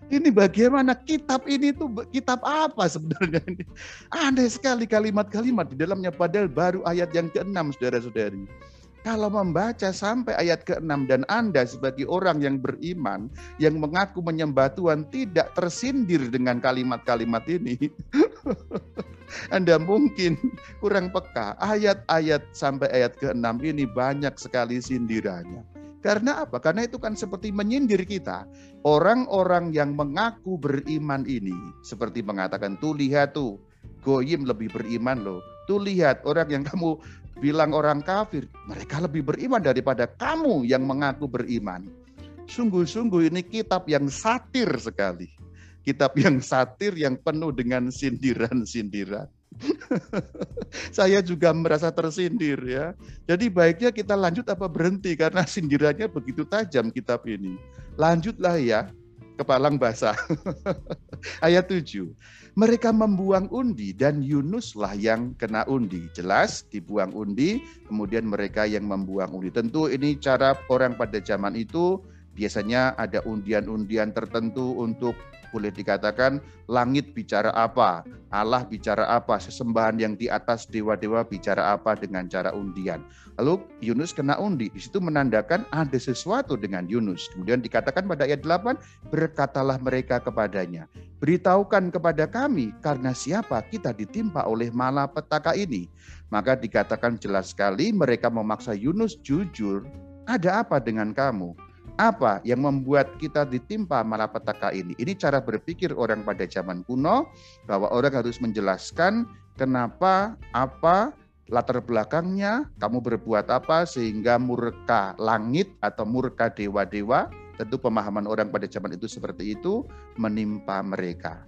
ini 0.08 0.32
bagaimana 0.32 0.96
kitab 0.96 1.44
ini 1.44 1.72
tuh 1.72 1.92
kitab 2.08 2.40
apa 2.44 2.88
sebenarnya 2.88 3.44
ini? 3.48 3.64
Aneh 4.12 4.48
sekali 4.48 4.88
kalimat-kalimat 4.88 5.68
di 5.68 5.76
dalamnya 5.76 6.08
padahal 6.08 6.48
baru 6.48 6.80
ayat 6.88 7.12
yang 7.12 7.28
ke-6 7.28 7.76
saudara-saudari. 7.76 8.48
Kalau 9.06 9.30
membaca 9.30 9.94
sampai 9.94 10.34
ayat 10.36 10.66
ke-6 10.66 11.06
dan 11.06 11.22
Anda 11.30 11.64
sebagai 11.64 12.04
orang 12.10 12.42
yang 12.42 12.58
beriman, 12.58 13.30
yang 13.62 13.78
mengaku 13.78 14.20
menyembah 14.20 14.74
Tuhan 14.74 15.06
tidak 15.08 15.54
tersindir 15.54 16.26
dengan 16.28 16.58
kalimat-kalimat 16.58 17.46
ini. 17.46 17.78
Anda 19.56 19.78
mungkin 19.78 20.36
kurang 20.82 21.14
peka. 21.14 21.54
Ayat-ayat 21.62 22.42
sampai 22.50 22.90
ayat 22.90 23.16
ke-6 23.16 23.46
ini 23.62 23.86
banyak 23.86 24.34
sekali 24.34 24.82
sindirannya. 24.82 25.77
Karena 25.98 26.46
apa? 26.46 26.62
Karena 26.62 26.86
itu 26.86 26.96
kan 27.02 27.18
seperti 27.18 27.50
menyindir 27.50 28.06
kita. 28.06 28.46
Orang-orang 28.86 29.74
yang 29.74 29.98
mengaku 29.98 30.54
beriman 30.54 31.26
ini 31.26 31.54
seperti 31.82 32.22
mengatakan, 32.22 32.78
tuh 32.78 32.94
lihat 32.94 33.34
tuh, 33.34 33.58
Goyim 34.06 34.46
lebih 34.46 34.70
beriman 34.70 35.26
loh. 35.26 35.40
Tuh 35.66 35.82
lihat 35.82 36.22
orang 36.22 36.48
yang 36.48 36.64
kamu 36.64 36.96
bilang 37.42 37.74
orang 37.74 38.02
kafir, 38.02 38.46
mereka 38.66 39.02
lebih 39.02 39.26
beriman 39.26 39.62
daripada 39.62 40.06
kamu 40.06 40.66
yang 40.66 40.86
mengaku 40.86 41.26
beriman. 41.26 41.86
Sungguh-sungguh 42.48 43.28
ini 43.28 43.44
kitab 43.44 43.84
yang 43.90 44.08
satir 44.08 44.70
sekali. 44.80 45.28
Kitab 45.84 46.16
yang 46.16 46.40
satir 46.40 46.96
yang 46.96 47.18
penuh 47.20 47.52
dengan 47.52 47.92
sindiran-sindiran. 47.92 49.28
Saya 50.96 51.18
juga 51.24 51.50
merasa 51.50 51.90
tersindir 51.90 52.58
ya. 52.64 52.94
Jadi 53.26 53.50
baiknya 53.50 53.90
kita 53.90 54.14
lanjut 54.14 54.46
apa 54.48 54.66
berhenti 54.70 55.14
karena 55.18 55.42
sindirannya 55.44 56.06
begitu 56.06 56.46
tajam 56.46 56.92
kitab 56.92 57.26
ini. 57.26 57.58
Lanjutlah 57.98 58.56
ya, 58.60 58.80
kepalang 59.38 59.78
basah. 59.78 60.14
Ayat 61.46 61.66
7 61.66 62.14
mereka 62.58 62.90
membuang 62.90 63.46
undi 63.54 63.94
dan 63.94 64.18
Yunuslah 64.18 64.98
yang 64.98 65.30
kena 65.38 65.62
undi. 65.70 66.10
Jelas 66.10 66.66
dibuang 66.66 67.14
undi, 67.14 67.62
kemudian 67.86 68.26
mereka 68.26 68.66
yang 68.66 68.82
membuang 68.82 69.30
undi. 69.30 69.54
Tentu 69.54 69.86
ini 69.86 70.18
cara 70.18 70.58
orang 70.66 70.98
pada 70.98 71.22
zaman 71.22 71.54
itu 71.54 72.02
biasanya 72.38 72.94
ada 72.94 73.18
undian-undian 73.26 74.14
tertentu 74.14 74.78
untuk 74.78 75.18
boleh 75.50 75.72
dikatakan 75.72 76.38
langit 76.68 77.16
bicara 77.16 77.48
apa, 77.56 78.04
Allah 78.28 78.62
bicara 78.68 79.08
apa, 79.08 79.40
sesembahan 79.40 79.96
yang 79.96 80.14
di 80.14 80.28
atas 80.28 80.68
dewa-dewa 80.68 81.24
bicara 81.24 81.72
apa 81.72 81.96
dengan 81.96 82.28
cara 82.28 82.52
undian. 82.52 83.00
Lalu 83.40 83.64
Yunus 83.80 84.12
kena 84.12 84.36
undi, 84.36 84.68
di 84.68 84.80
situ 84.82 85.00
menandakan 85.00 85.64
ada 85.72 85.96
sesuatu 85.96 86.58
dengan 86.58 86.84
Yunus. 86.84 87.32
Kemudian 87.32 87.64
dikatakan 87.64 88.04
pada 88.04 88.28
ayat 88.28 88.44
8, 88.44 88.76
berkatalah 89.08 89.80
mereka 89.80 90.20
kepadanya, 90.20 90.84
beritahukan 91.22 91.88
kepada 91.88 92.28
kami 92.28 92.76
karena 92.84 93.16
siapa 93.16 93.64
kita 93.72 93.96
ditimpa 93.96 94.44
oleh 94.44 94.68
malapetaka 94.68 95.56
ini. 95.56 95.88
Maka 96.28 96.60
dikatakan 96.60 97.16
jelas 97.16 97.56
sekali 97.56 97.88
mereka 97.88 98.28
memaksa 98.28 98.76
Yunus 98.76 99.16
jujur, 99.24 99.88
ada 100.28 100.60
apa 100.60 100.76
dengan 100.76 101.16
kamu? 101.16 101.67
Apa 101.98 102.38
yang 102.46 102.62
membuat 102.62 103.18
kita 103.18 103.42
ditimpa 103.42 104.06
malapetaka 104.06 104.70
ini? 104.70 104.94
Ini 105.02 105.18
cara 105.18 105.42
berpikir 105.42 105.90
orang 105.98 106.22
pada 106.22 106.46
zaman 106.46 106.86
kuno 106.86 107.26
bahwa 107.66 107.90
orang 107.90 108.22
harus 108.22 108.38
menjelaskan 108.38 109.26
kenapa, 109.58 110.38
apa, 110.54 111.10
latar 111.50 111.82
belakangnya, 111.82 112.70
kamu 112.78 113.02
berbuat 113.02 113.50
apa 113.50 113.82
sehingga 113.82 114.38
murka 114.38 115.18
langit 115.18 115.74
atau 115.82 116.06
murka 116.06 116.46
dewa-dewa, 116.54 117.34
tentu 117.58 117.82
pemahaman 117.82 118.30
orang 118.30 118.46
pada 118.54 118.70
zaman 118.70 118.94
itu 118.94 119.10
seperti 119.10 119.58
itu 119.58 119.82
menimpa 120.14 120.78
mereka. 120.86 121.42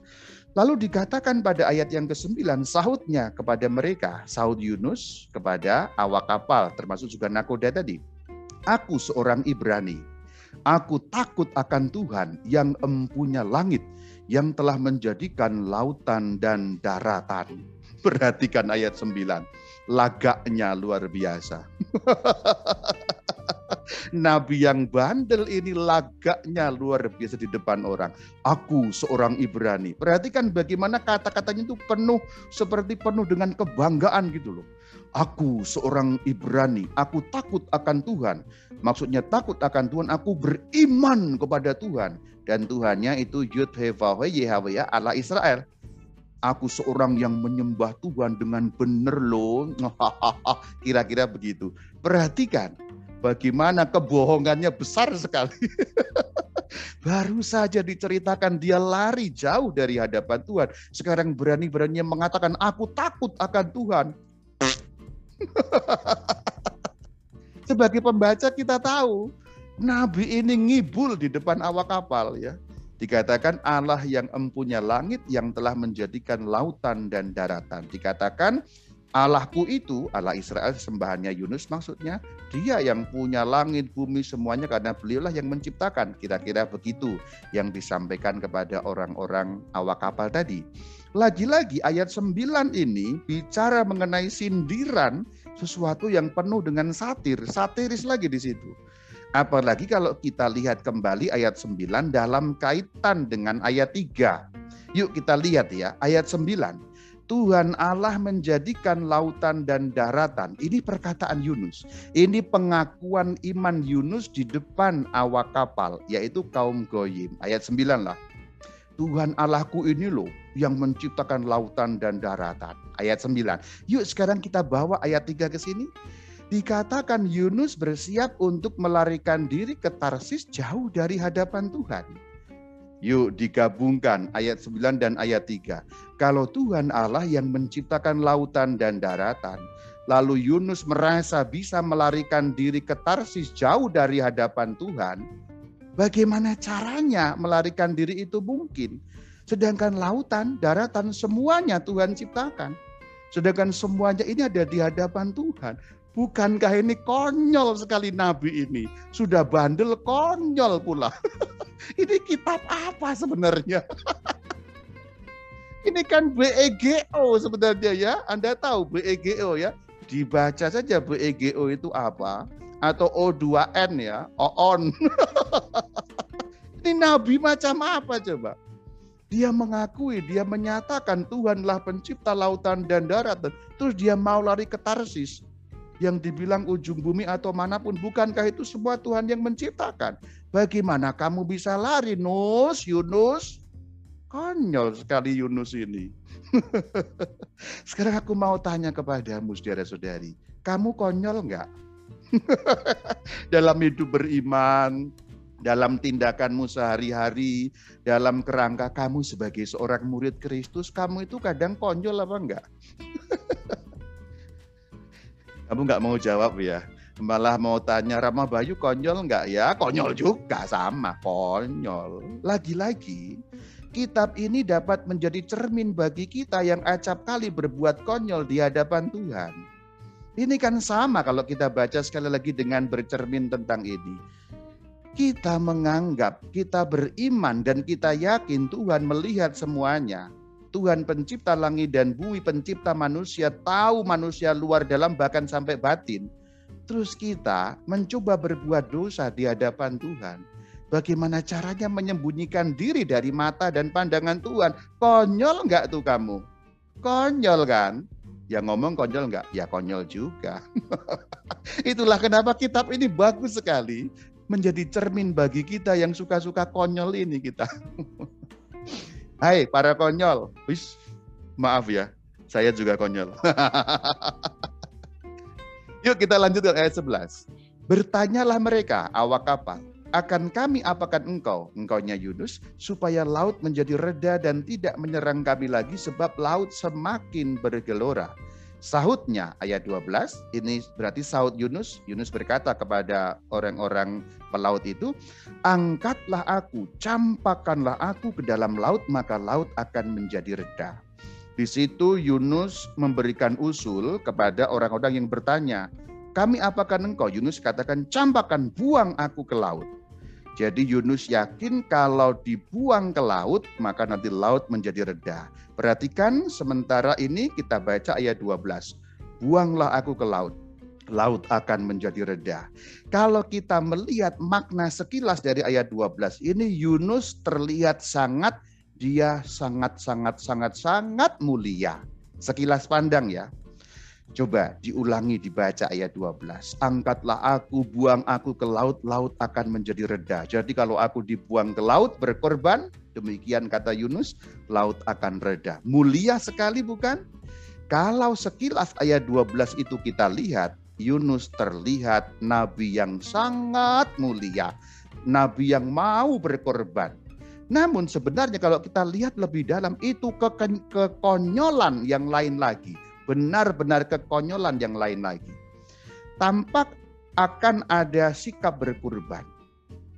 Lalu 0.59 0.90
dikatakan 0.90 1.47
pada 1.47 1.71
ayat 1.71 1.95
yang 1.95 2.11
ke-9, 2.11 2.42
sahutnya 2.66 3.30
kepada 3.30 3.71
mereka, 3.71 4.26
sahut 4.26 4.59
Yunus 4.59 5.30
kepada 5.30 5.95
awak 5.95 6.26
kapal, 6.26 6.75
termasuk 6.75 7.07
juga 7.07 7.30
nakoda 7.30 7.71
tadi. 7.71 8.02
Aku 8.66 8.99
seorang 8.99 9.47
Ibrani, 9.47 10.10
Aku 10.69 11.00
takut 11.09 11.49
akan 11.57 11.88
Tuhan 11.88 12.37
yang 12.45 12.76
empunya 12.85 13.40
langit, 13.40 13.81
yang 14.29 14.52
telah 14.52 14.76
menjadikan 14.76 15.73
lautan 15.73 16.37
dan 16.37 16.76
daratan. 16.85 17.64
Perhatikan 18.05 18.69
ayat 18.69 18.97
9. 18.97 19.17
Lagaknya 19.88 20.76
luar 20.76 21.09
biasa. 21.09 21.64
Nabi 24.14 24.62
yang 24.62 24.87
bandel 24.87 25.47
ini 25.50 25.75
lagaknya 25.75 26.71
luar 26.71 27.11
biasa 27.11 27.40
di 27.40 27.49
depan 27.50 27.83
orang. 27.83 28.12
Aku 28.47 28.93
seorang 28.95 29.37
Ibrani. 29.40 29.97
Perhatikan 29.97 30.52
bagaimana 30.52 31.02
kata-katanya 31.02 31.73
itu 31.73 31.76
penuh 31.88 32.21
seperti 32.52 32.95
penuh 32.95 33.26
dengan 33.26 33.55
kebanggaan 33.57 34.31
gitu 34.35 34.61
loh. 34.62 34.67
Aku 35.11 35.66
seorang 35.66 36.23
Ibrani, 36.23 36.87
aku 36.94 37.18
takut 37.35 37.66
akan 37.75 38.02
Tuhan. 38.06 38.47
Maksudnya 38.80 39.20
takut 39.26 39.59
akan 39.59 39.90
Tuhan, 39.90 40.09
aku 40.09 40.38
beriman 40.38 41.35
kepada 41.35 41.75
Tuhan. 41.75 42.16
Dan 42.49 42.66
Tuhannya 42.66 43.20
itu 43.20 43.47
Yud 43.47 43.75
Hevahwe 43.75 44.26
Yahweh 44.26 44.82
Allah 44.90 45.14
Israel. 45.14 45.66
Aku 46.40 46.73
seorang 46.73 47.20
yang 47.20 47.37
menyembah 47.44 47.92
Tuhan 48.00 48.40
dengan 48.40 48.73
benar 48.73 49.20
loh. 49.20 49.68
Kira-kira 50.85 51.28
begitu. 51.28 51.70
Perhatikan 52.00 52.73
bagaimana 53.20 53.85
kebohongannya 53.85 54.73
besar 54.73 55.12
sekali. 55.14 55.52
Baru 57.04 57.40
saja 57.44 57.82
diceritakan 57.82 58.56
dia 58.56 58.78
lari 58.80 59.28
jauh 59.32 59.75
dari 59.75 60.00
hadapan 60.00 60.40
Tuhan. 60.44 60.68
Sekarang 60.94 61.37
berani-beraninya 61.37 62.06
mengatakan 62.06 62.56
aku 62.56 62.88
takut 62.97 63.35
akan 63.37 63.66
Tuhan. 63.73 64.06
Sebagai 67.68 68.02
pembaca 68.02 68.50
kita 68.50 68.82
tahu 68.82 69.30
Nabi 69.80 70.42
ini 70.42 70.54
ngibul 70.56 71.16
di 71.16 71.32
depan 71.32 71.64
awak 71.64 71.88
kapal 71.88 72.37
ya. 72.37 72.56
Dikatakan 73.00 73.64
Allah 73.64 74.04
yang 74.04 74.28
empunya 74.37 74.76
langit 74.76 75.25
yang 75.25 75.56
telah 75.56 75.73
menjadikan 75.73 76.44
lautan 76.44 77.09
dan 77.09 77.32
daratan. 77.32 77.88
Dikatakan 77.88 78.61
Allahku 79.11 79.66
itu, 79.66 80.06
Allah 80.14 80.38
Israel 80.38 80.70
sembahannya 80.70 81.35
Yunus 81.35 81.66
maksudnya, 81.66 82.23
dia 82.54 82.78
yang 82.78 83.02
punya 83.11 83.42
langit, 83.42 83.90
bumi 83.90 84.23
semuanya 84.23 84.70
karena 84.70 84.94
beliaulah 84.94 85.35
yang 85.35 85.50
menciptakan. 85.50 86.14
Kira-kira 86.20 86.68
begitu 86.68 87.18
yang 87.50 87.75
disampaikan 87.75 88.38
kepada 88.38 88.85
orang-orang 88.87 89.59
awak 89.75 89.99
kapal 89.99 90.30
tadi. 90.30 90.62
Lagi-lagi 91.11 91.83
ayat 91.83 92.07
9 92.07 92.71
ini 92.71 93.19
bicara 93.26 93.83
mengenai 93.83 94.31
sindiran 94.31 95.26
sesuatu 95.59 96.07
yang 96.07 96.31
penuh 96.31 96.62
dengan 96.62 96.95
satir, 96.95 97.35
satiris 97.50 98.07
lagi 98.07 98.31
di 98.31 98.38
situ. 98.38 98.71
Apalagi 99.35 99.90
kalau 99.90 100.14
kita 100.14 100.47
lihat 100.47 100.87
kembali 100.87 101.35
ayat 101.35 101.59
9 101.59 102.14
dalam 102.14 102.55
kaitan 102.62 103.26
dengan 103.26 103.59
ayat 103.67 103.90
3. 103.90 104.95
Yuk 104.95 105.11
kita 105.19 105.35
lihat 105.35 105.75
ya, 105.75 105.99
ayat 105.99 106.31
9. 106.31 106.47
Tuhan 107.26 107.75
Allah 107.83 108.14
menjadikan 108.14 109.11
lautan 109.11 109.67
dan 109.67 109.90
daratan. 109.90 110.55
Ini 110.62 110.79
perkataan 110.79 111.43
Yunus. 111.43 111.83
Ini 112.14 112.38
pengakuan 112.38 113.35
iman 113.50 113.83
Yunus 113.83 114.31
di 114.31 114.47
depan 114.47 115.11
awak 115.11 115.50
kapal, 115.59 115.99
yaitu 116.07 116.47
kaum 116.55 116.87
Goyim. 116.87 117.35
Ayat 117.43 117.67
9 117.67 118.07
lah. 118.07 118.19
Tuhan 118.95 119.35
Allahku 119.40 119.90
ini 119.90 120.07
loh 120.07 120.31
yang 120.59 120.78
menciptakan 120.78 121.47
lautan 121.47 122.00
dan 122.00 122.19
daratan. 122.19 122.75
Ayat 122.99 123.23
9. 123.23 123.37
Yuk 123.87 124.04
sekarang 124.07 124.42
kita 124.42 124.64
bawa 124.64 124.99
ayat 125.02 125.26
3 125.26 125.50
ke 125.50 125.59
sini. 125.59 125.87
Dikatakan 126.50 127.30
Yunus 127.30 127.78
bersiap 127.78 128.35
untuk 128.42 128.75
melarikan 128.75 129.47
diri 129.47 129.78
ke 129.78 129.87
Tarsis 129.87 130.42
jauh 130.50 130.90
dari 130.90 131.14
hadapan 131.14 131.71
Tuhan. 131.71 132.02
Yuk 133.00 133.38
digabungkan 133.38 134.28
ayat 134.35 134.59
9 134.59 134.99
dan 134.99 135.14
ayat 135.16 135.47
3. 135.47 135.80
Kalau 136.19 136.50
Tuhan 136.50 136.90
Allah 136.90 137.23
yang 137.23 137.54
menciptakan 137.54 138.21
lautan 138.21 138.75
dan 138.75 138.99
daratan, 138.99 139.62
lalu 140.11 140.42
Yunus 140.42 140.83
merasa 140.83 141.47
bisa 141.47 141.78
melarikan 141.80 142.50
diri 142.52 142.83
ke 142.83 142.99
Tarsis 143.07 143.54
jauh 143.54 143.87
dari 143.87 144.19
hadapan 144.19 144.75
Tuhan, 144.75 145.23
bagaimana 145.95 146.59
caranya 146.59 147.38
melarikan 147.38 147.95
diri 147.95 148.26
itu 148.26 148.42
mungkin? 148.42 148.99
Sedangkan 149.50 149.99
lautan, 149.99 150.62
daratan 150.62 151.11
semuanya 151.11 151.83
Tuhan 151.83 152.14
ciptakan. 152.14 152.78
Sedangkan 153.35 153.75
semuanya 153.75 154.23
ini 154.23 154.47
ada 154.47 154.62
di 154.62 154.78
hadapan 154.78 155.35
Tuhan. 155.35 155.75
Bukankah 156.14 156.71
ini 156.78 156.95
konyol 157.02 157.75
sekali 157.75 158.14
nabi 158.14 158.62
ini? 158.62 158.87
Sudah 159.11 159.42
bandel 159.42 159.99
konyol 160.07 160.78
pula. 160.78 161.11
ini 162.02 162.23
kitab 162.23 162.62
apa 162.71 163.11
sebenarnya? 163.11 163.83
ini 165.90 166.07
kan 166.07 166.30
BEGO 166.30 167.42
sebenarnya 167.42 167.90
ya. 167.90 168.14
Anda 168.30 168.54
tahu 168.54 168.87
BEGO 168.87 169.59
ya. 169.59 169.75
Dibaca 170.07 170.71
saja 170.71 171.02
BEGO 171.02 171.75
itu 171.75 171.90
apa? 171.90 172.47
Atau 172.78 173.11
O2N 173.19 173.99
ya, 173.99 174.30
OON. 174.38 174.95
ini 176.87 176.95
nabi 176.95 177.35
macam 177.42 177.83
apa 177.83 178.23
coba? 178.23 178.54
Dia 179.30 179.54
mengakui, 179.54 180.18
dia 180.26 180.42
menyatakan 180.42 181.22
Tuhanlah 181.30 181.87
pencipta 181.87 182.34
lautan 182.34 182.82
dan 182.90 183.06
darat. 183.06 183.38
Terus 183.78 183.94
dia 183.94 184.18
mau 184.18 184.42
lari 184.42 184.66
ke 184.66 184.75
Tarsis 184.75 185.46
yang 186.02 186.18
dibilang 186.18 186.66
ujung 186.66 186.99
bumi 186.99 187.28
atau 187.28 187.54
mana 187.54 187.78
pun, 187.78 187.94
bukankah 187.94 188.50
itu 188.50 188.66
semua 188.66 188.99
Tuhan 188.99 189.30
yang 189.30 189.38
menciptakan? 189.38 190.18
Bagaimana 190.50 191.14
kamu 191.14 191.46
bisa 191.46 191.78
lari, 191.78 192.18
Nus, 192.18 192.88
Yunus? 192.90 193.62
Konyol 194.26 194.99
sekali 194.99 195.38
Yunus 195.38 195.78
ini. 195.78 196.10
Sekarang 197.88 198.18
aku 198.18 198.34
mau 198.34 198.59
tanya 198.59 198.90
kepadamu, 198.90 199.55
saudara-saudari. 199.55 200.35
Kamu 200.66 200.94
konyol 200.98 201.46
enggak? 201.46 201.68
dalam 203.55 203.78
hidup 203.83 204.14
beriman, 204.14 205.11
dalam 205.61 206.01
tindakanmu 206.01 206.64
sehari-hari, 206.66 207.73
dalam 208.03 208.40
kerangka 208.40 208.88
kamu 208.92 209.20
sebagai 209.20 209.68
seorang 209.68 210.05
murid 210.09 210.40
Kristus, 210.40 210.88
kamu 210.88 211.29
itu 211.29 211.37
kadang 211.37 211.77
konyol 211.77 212.25
apa 212.25 212.37
enggak? 212.37 212.66
Kamu 215.70 215.87
nggak 215.87 216.03
mau 216.03 216.18
jawab 216.18 216.59
ya? 216.59 216.83
Malah 217.23 217.55
mau 217.55 217.79
tanya 217.79 218.18
Rama 218.18 218.42
Bayu 218.42 218.75
konyol 218.75 219.23
nggak 219.31 219.55
ya? 219.55 219.70
Konyol 219.79 220.18
juga 220.18 220.66
sama, 220.66 221.14
konyol. 221.23 222.42
Lagi-lagi, 222.42 223.38
kitab 223.94 224.35
ini 224.35 224.66
dapat 224.66 225.07
menjadi 225.07 225.38
cermin 225.46 225.94
bagi 225.94 226.27
kita 226.27 226.66
yang 226.66 226.83
acap 226.83 227.23
kali 227.23 227.55
berbuat 227.55 228.03
konyol 228.03 228.51
di 228.51 228.59
hadapan 228.59 229.14
Tuhan. 229.14 229.55
Ini 230.35 230.59
kan 230.59 230.83
sama 230.83 231.23
kalau 231.23 231.46
kita 231.46 231.70
baca 231.70 232.03
sekali 232.03 232.27
lagi 232.27 232.51
dengan 232.51 232.90
bercermin 232.90 233.46
tentang 233.46 233.87
ini. 233.87 234.39
Kita 235.11 235.59
menganggap, 235.59 236.38
kita 236.55 236.87
beriman 236.87 237.66
dan 237.66 237.83
kita 237.83 238.14
yakin 238.14 238.70
Tuhan 238.70 239.03
melihat 239.03 239.59
semuanya. 239.59 240.31
Tuhan 240.70 241.03
pencipta 241.03 241.59
langit 241.59 241.90
dan 241.90 242.14
bumi, 242.14 242.38
pencipta 242.38 242.94
manusia, 242.94 243.51
tahu 243.51 244.07
manusia 244.07 244.55
luar 244.55 244.87
dalam 244.87 245.18
bahkan 245.18 245.51
sampai 245.51 245.75
batin. 245.75 246.31
Terus 246.87 247.18
kita 247.18 247.75
mencoba 247.90 248.38
berbuat 248.38 248.94
dosa 248.94 249.35
di 249.35 249.51
hadapan 249.51 249.99
Tuhan. 249.99 250.46
Bagaimana 250.90 251.38
caranya 251.42 251.87
menyembunyikan 251.87 252.75
diri 252.75 253.07
dari 253.07 253.31
mata 253.31 253.70
dan 253.70 253.94
pandangan 253.94 254.42
Tuhan? 254.42 254.75
Konyol 254.99 255.66
enggak 255.66 255.90
tuh 255.90 256.03
kamu? 256.03 256.42
Konyol 256.99 257.62
kan? 257.66 258.07
Ya 258.51 258.59
ngomong 258.59 258.99
konyol 258.99 259.31
enggak? 259.31 259.46
Ya 259.55 259.70
konyol 259.70 260.03
juga. 260.11 260.62
Itulah 261.90 262.18
kenapa 262.18 262.59
kitab 262.59 262.90
ini 262.90 263.07
bagus 263.07 263.55
sekali. 263.55 264.11
Menjadi 264.50 264.82
cermin 264.90 265.30
bagi 265.30 265.62
kita 265.62 265.94
yang 265.94 266.10
suka-suka 266.10 266.66
konyol 266.66 267.14
ini 267.14 267.38
kita. 267.38 267.70
Hai 269.42 269.62
para 269.70 269.94
konyol. 269.94 270.50
Wis, 270.66 270.98
maaf 271.54 271.86
ya, 271.86 272.10
saya 272.50 272.74
juga 272.74 272.98
konyol. 272.98 273.30
Yuk 276.04 276.18
kita 276.18 276.34
lanjut 276.34 276.66
ke 276.66 276.74
ayat 276.74 276.98
11. 276.98 277.46
Bertanyalah 277.86 278.58
mereka, 278.58 279.06
awak 279.14 279.46
kapal, 279.46 279.78
akan 280.10 280.50
kami 280.50 280.82
apakan 280.82 281.30
engkau, 281.30 281.70
engkaunya 281.78 282.18
Yunus, 282.18 282.58
supaya 282.74 283.22
laut 283.22 283.62
menjadi 283.62 283.94
reda 283.94 284.34
dan 284.42 284.66
tidak 284.66 284.98
menyerang 284.98 285.46
kami 285.46 285.70
lagi 285.70 285.94
sebab 285.94 286.34
laut 286.34 286.74
semakin 286.74 287.54
bergelora. 287.62 288.34
Sahutnya 288.81 289.53
ayat 289.61 289.85
12, 289.85 290.09
ini 290.57 290.81
berarti 290.97 291.21
sahut 291.21 291.53
Yunus. 291.53 292.01
Yunus 292.09 292.33
berkata 292.33 292.73
kepada 292.73 293.37
orang-orang 293.53 294.25
pelaut 294.49 294.81
itu, 294.88 295.12
angkatlah 295.69 296.40
aku, 296.49 296.88
campakkanlah 296.97 298.01
aku 298.01 298.33
ke 298.33 298.40
dalam 298.40 298.81
laut, 298.81 299.05
maka 299.05 299.37
laut 299.37 299.69
akan 299.77 300.16
menjadi 300.16 300.64
reda. 300.64 300.97
Di 301.61 301.69
situ 301.69 302.16
Yunus 302.16 302.88
memberikan 302.97 303.53
usul 303.61 304.16
kepada 304.25 304.64
orang-orang 304.73 305.21
yang 305.21 305.29
bertanya, 305.29 305.93
kami 306.33 306.57
apakan 306.57 307.12
engkau? 307.12 307.29
Yunus 307.29 307.61
katakan, 307.61 308.09
campakkan, 308.09 308.73
buang 308.73 309.12
aku 309.21 309.45
ke 309.45 309.53
laut. 309.53 309.85
Jadi 310.61 310.85
Yunus 310.85 311.25
yakin 311.33 311.81
kalau 311.88 312.37
dibuang 312.44 313.16
ke 313.16 313.23
laut, 313.25 313.64
maka 313.81 314.05
nanti 314.05 314.29
laut 314.29 314.68
menjadi 314.68 315.09
reda. 315.09 315.49
Perhatikan 315.73 316.53
sementara 316.53 317.16
ini 317.16 317.49
kita 317.57 317.81
baca 317.81 318.20
ayat 318.20 318.44
12. 318.44 318.92
Buanglah 319.40 319.88
aku 319.96 320.12
ke 320.12 320.27
laut, 320.29 320.53
laut 321.09 321.49
akan 321.49 321.88
menjadi 321.88 322.29
reda. 322.29 322.68
Kalau 323.09 323.40
kita 323.40 323.81
melihat 323.81 324.37
makna 324.37 324.92
sekilas 324.92 325.40
dari 325.40 325.64
ayat 325.64 325.88
12 325.88 326.44
ini 326.44 326.68
Yunus 326.68 327.40
terlihat 327.40 328.05
sangat 328.05 328.61
dia 329.01 329.40
sangat 329.49 329.96
sangat 329.96 330.44
sangat 330.44 330.77
sangat 330.77 331.40
mulia. 331.40 332.05
Sekilas 332.37 332.85
pandang 332.85 333.33
ya. 333.33 333.49
Coba 334.31 334.79
diulangi 334.79 335.43
dibaca 335.43 335.90
ayat 335.90 336.14
12. 336.14 336.79
Angkatlah 336.79 337.43
aku, 337.43 337.83
buang 337.83 338.23
aku 338.31 338.55
ke 338.55 338.62
laut, 338.62 339.03
laut 339.03 339.35
akan 339.43 339.75
menjadi 339.75 340.07
reda. 340.07 340.47
Jadi 340.47 340.71
kalau 340.71 341.03
aku 341.03 341.27
dibuang 341.27 341.75
ke 341.75 341.83
laut 341.83 342.14
berkorban, 342.23 342.95
demikian 343.19 343.66
kata 343.66 343.90
Yunus, 343.90 344.38
laut 344.71 345.03
akan 345.11 345.43
reda. 345.43 345.83
Mulia 345.83 346.38
sekali 346.38 346.79
bukan? 346.79 347.27
Kalau 347.90 348.38
sekilas 348.38 348.95
ayat 349.03 349.27
12 349.27 349.75
itu 349.83 349.99
kita 349.99 350.31
lihat, 350.31 350.79
Yunus 351.03 351.51
terlihat 351.59 352.31
nabi 352.38 352.87
yang 352.87 353.19
sangat 353.19 354.07
mulia. 354.14 354.79
Nabi 355.27 355.75
yang 355.75 355.90
mau 355.90 356.38
berkorban. 356.38 357.19
Namun 357.66 358.07
sebenarnya 358.07 358.62
kalau 358.62 358.79
kita 358.79 359.03
lihat 359.03 359.35
lebih 359.35 359.66
dalam 359.66 359.99
itu 360.07 360.31
kekonyolan 360.38 362.07
yang 362.07 362.31
lain 362.31 362.62
lagi 362.62 362.95
benar-benar 363.31 364.11
kekonyolan 364.11 364.83
yang 364.83 364.99
lain 364.99 365.23
lagi. 365.23 365.55
Tampak 366.43 366.90
akan 367.38 367.87
ada 367.87 368.35
sikap 368.35 368.83
berkurban. 368.83 369.47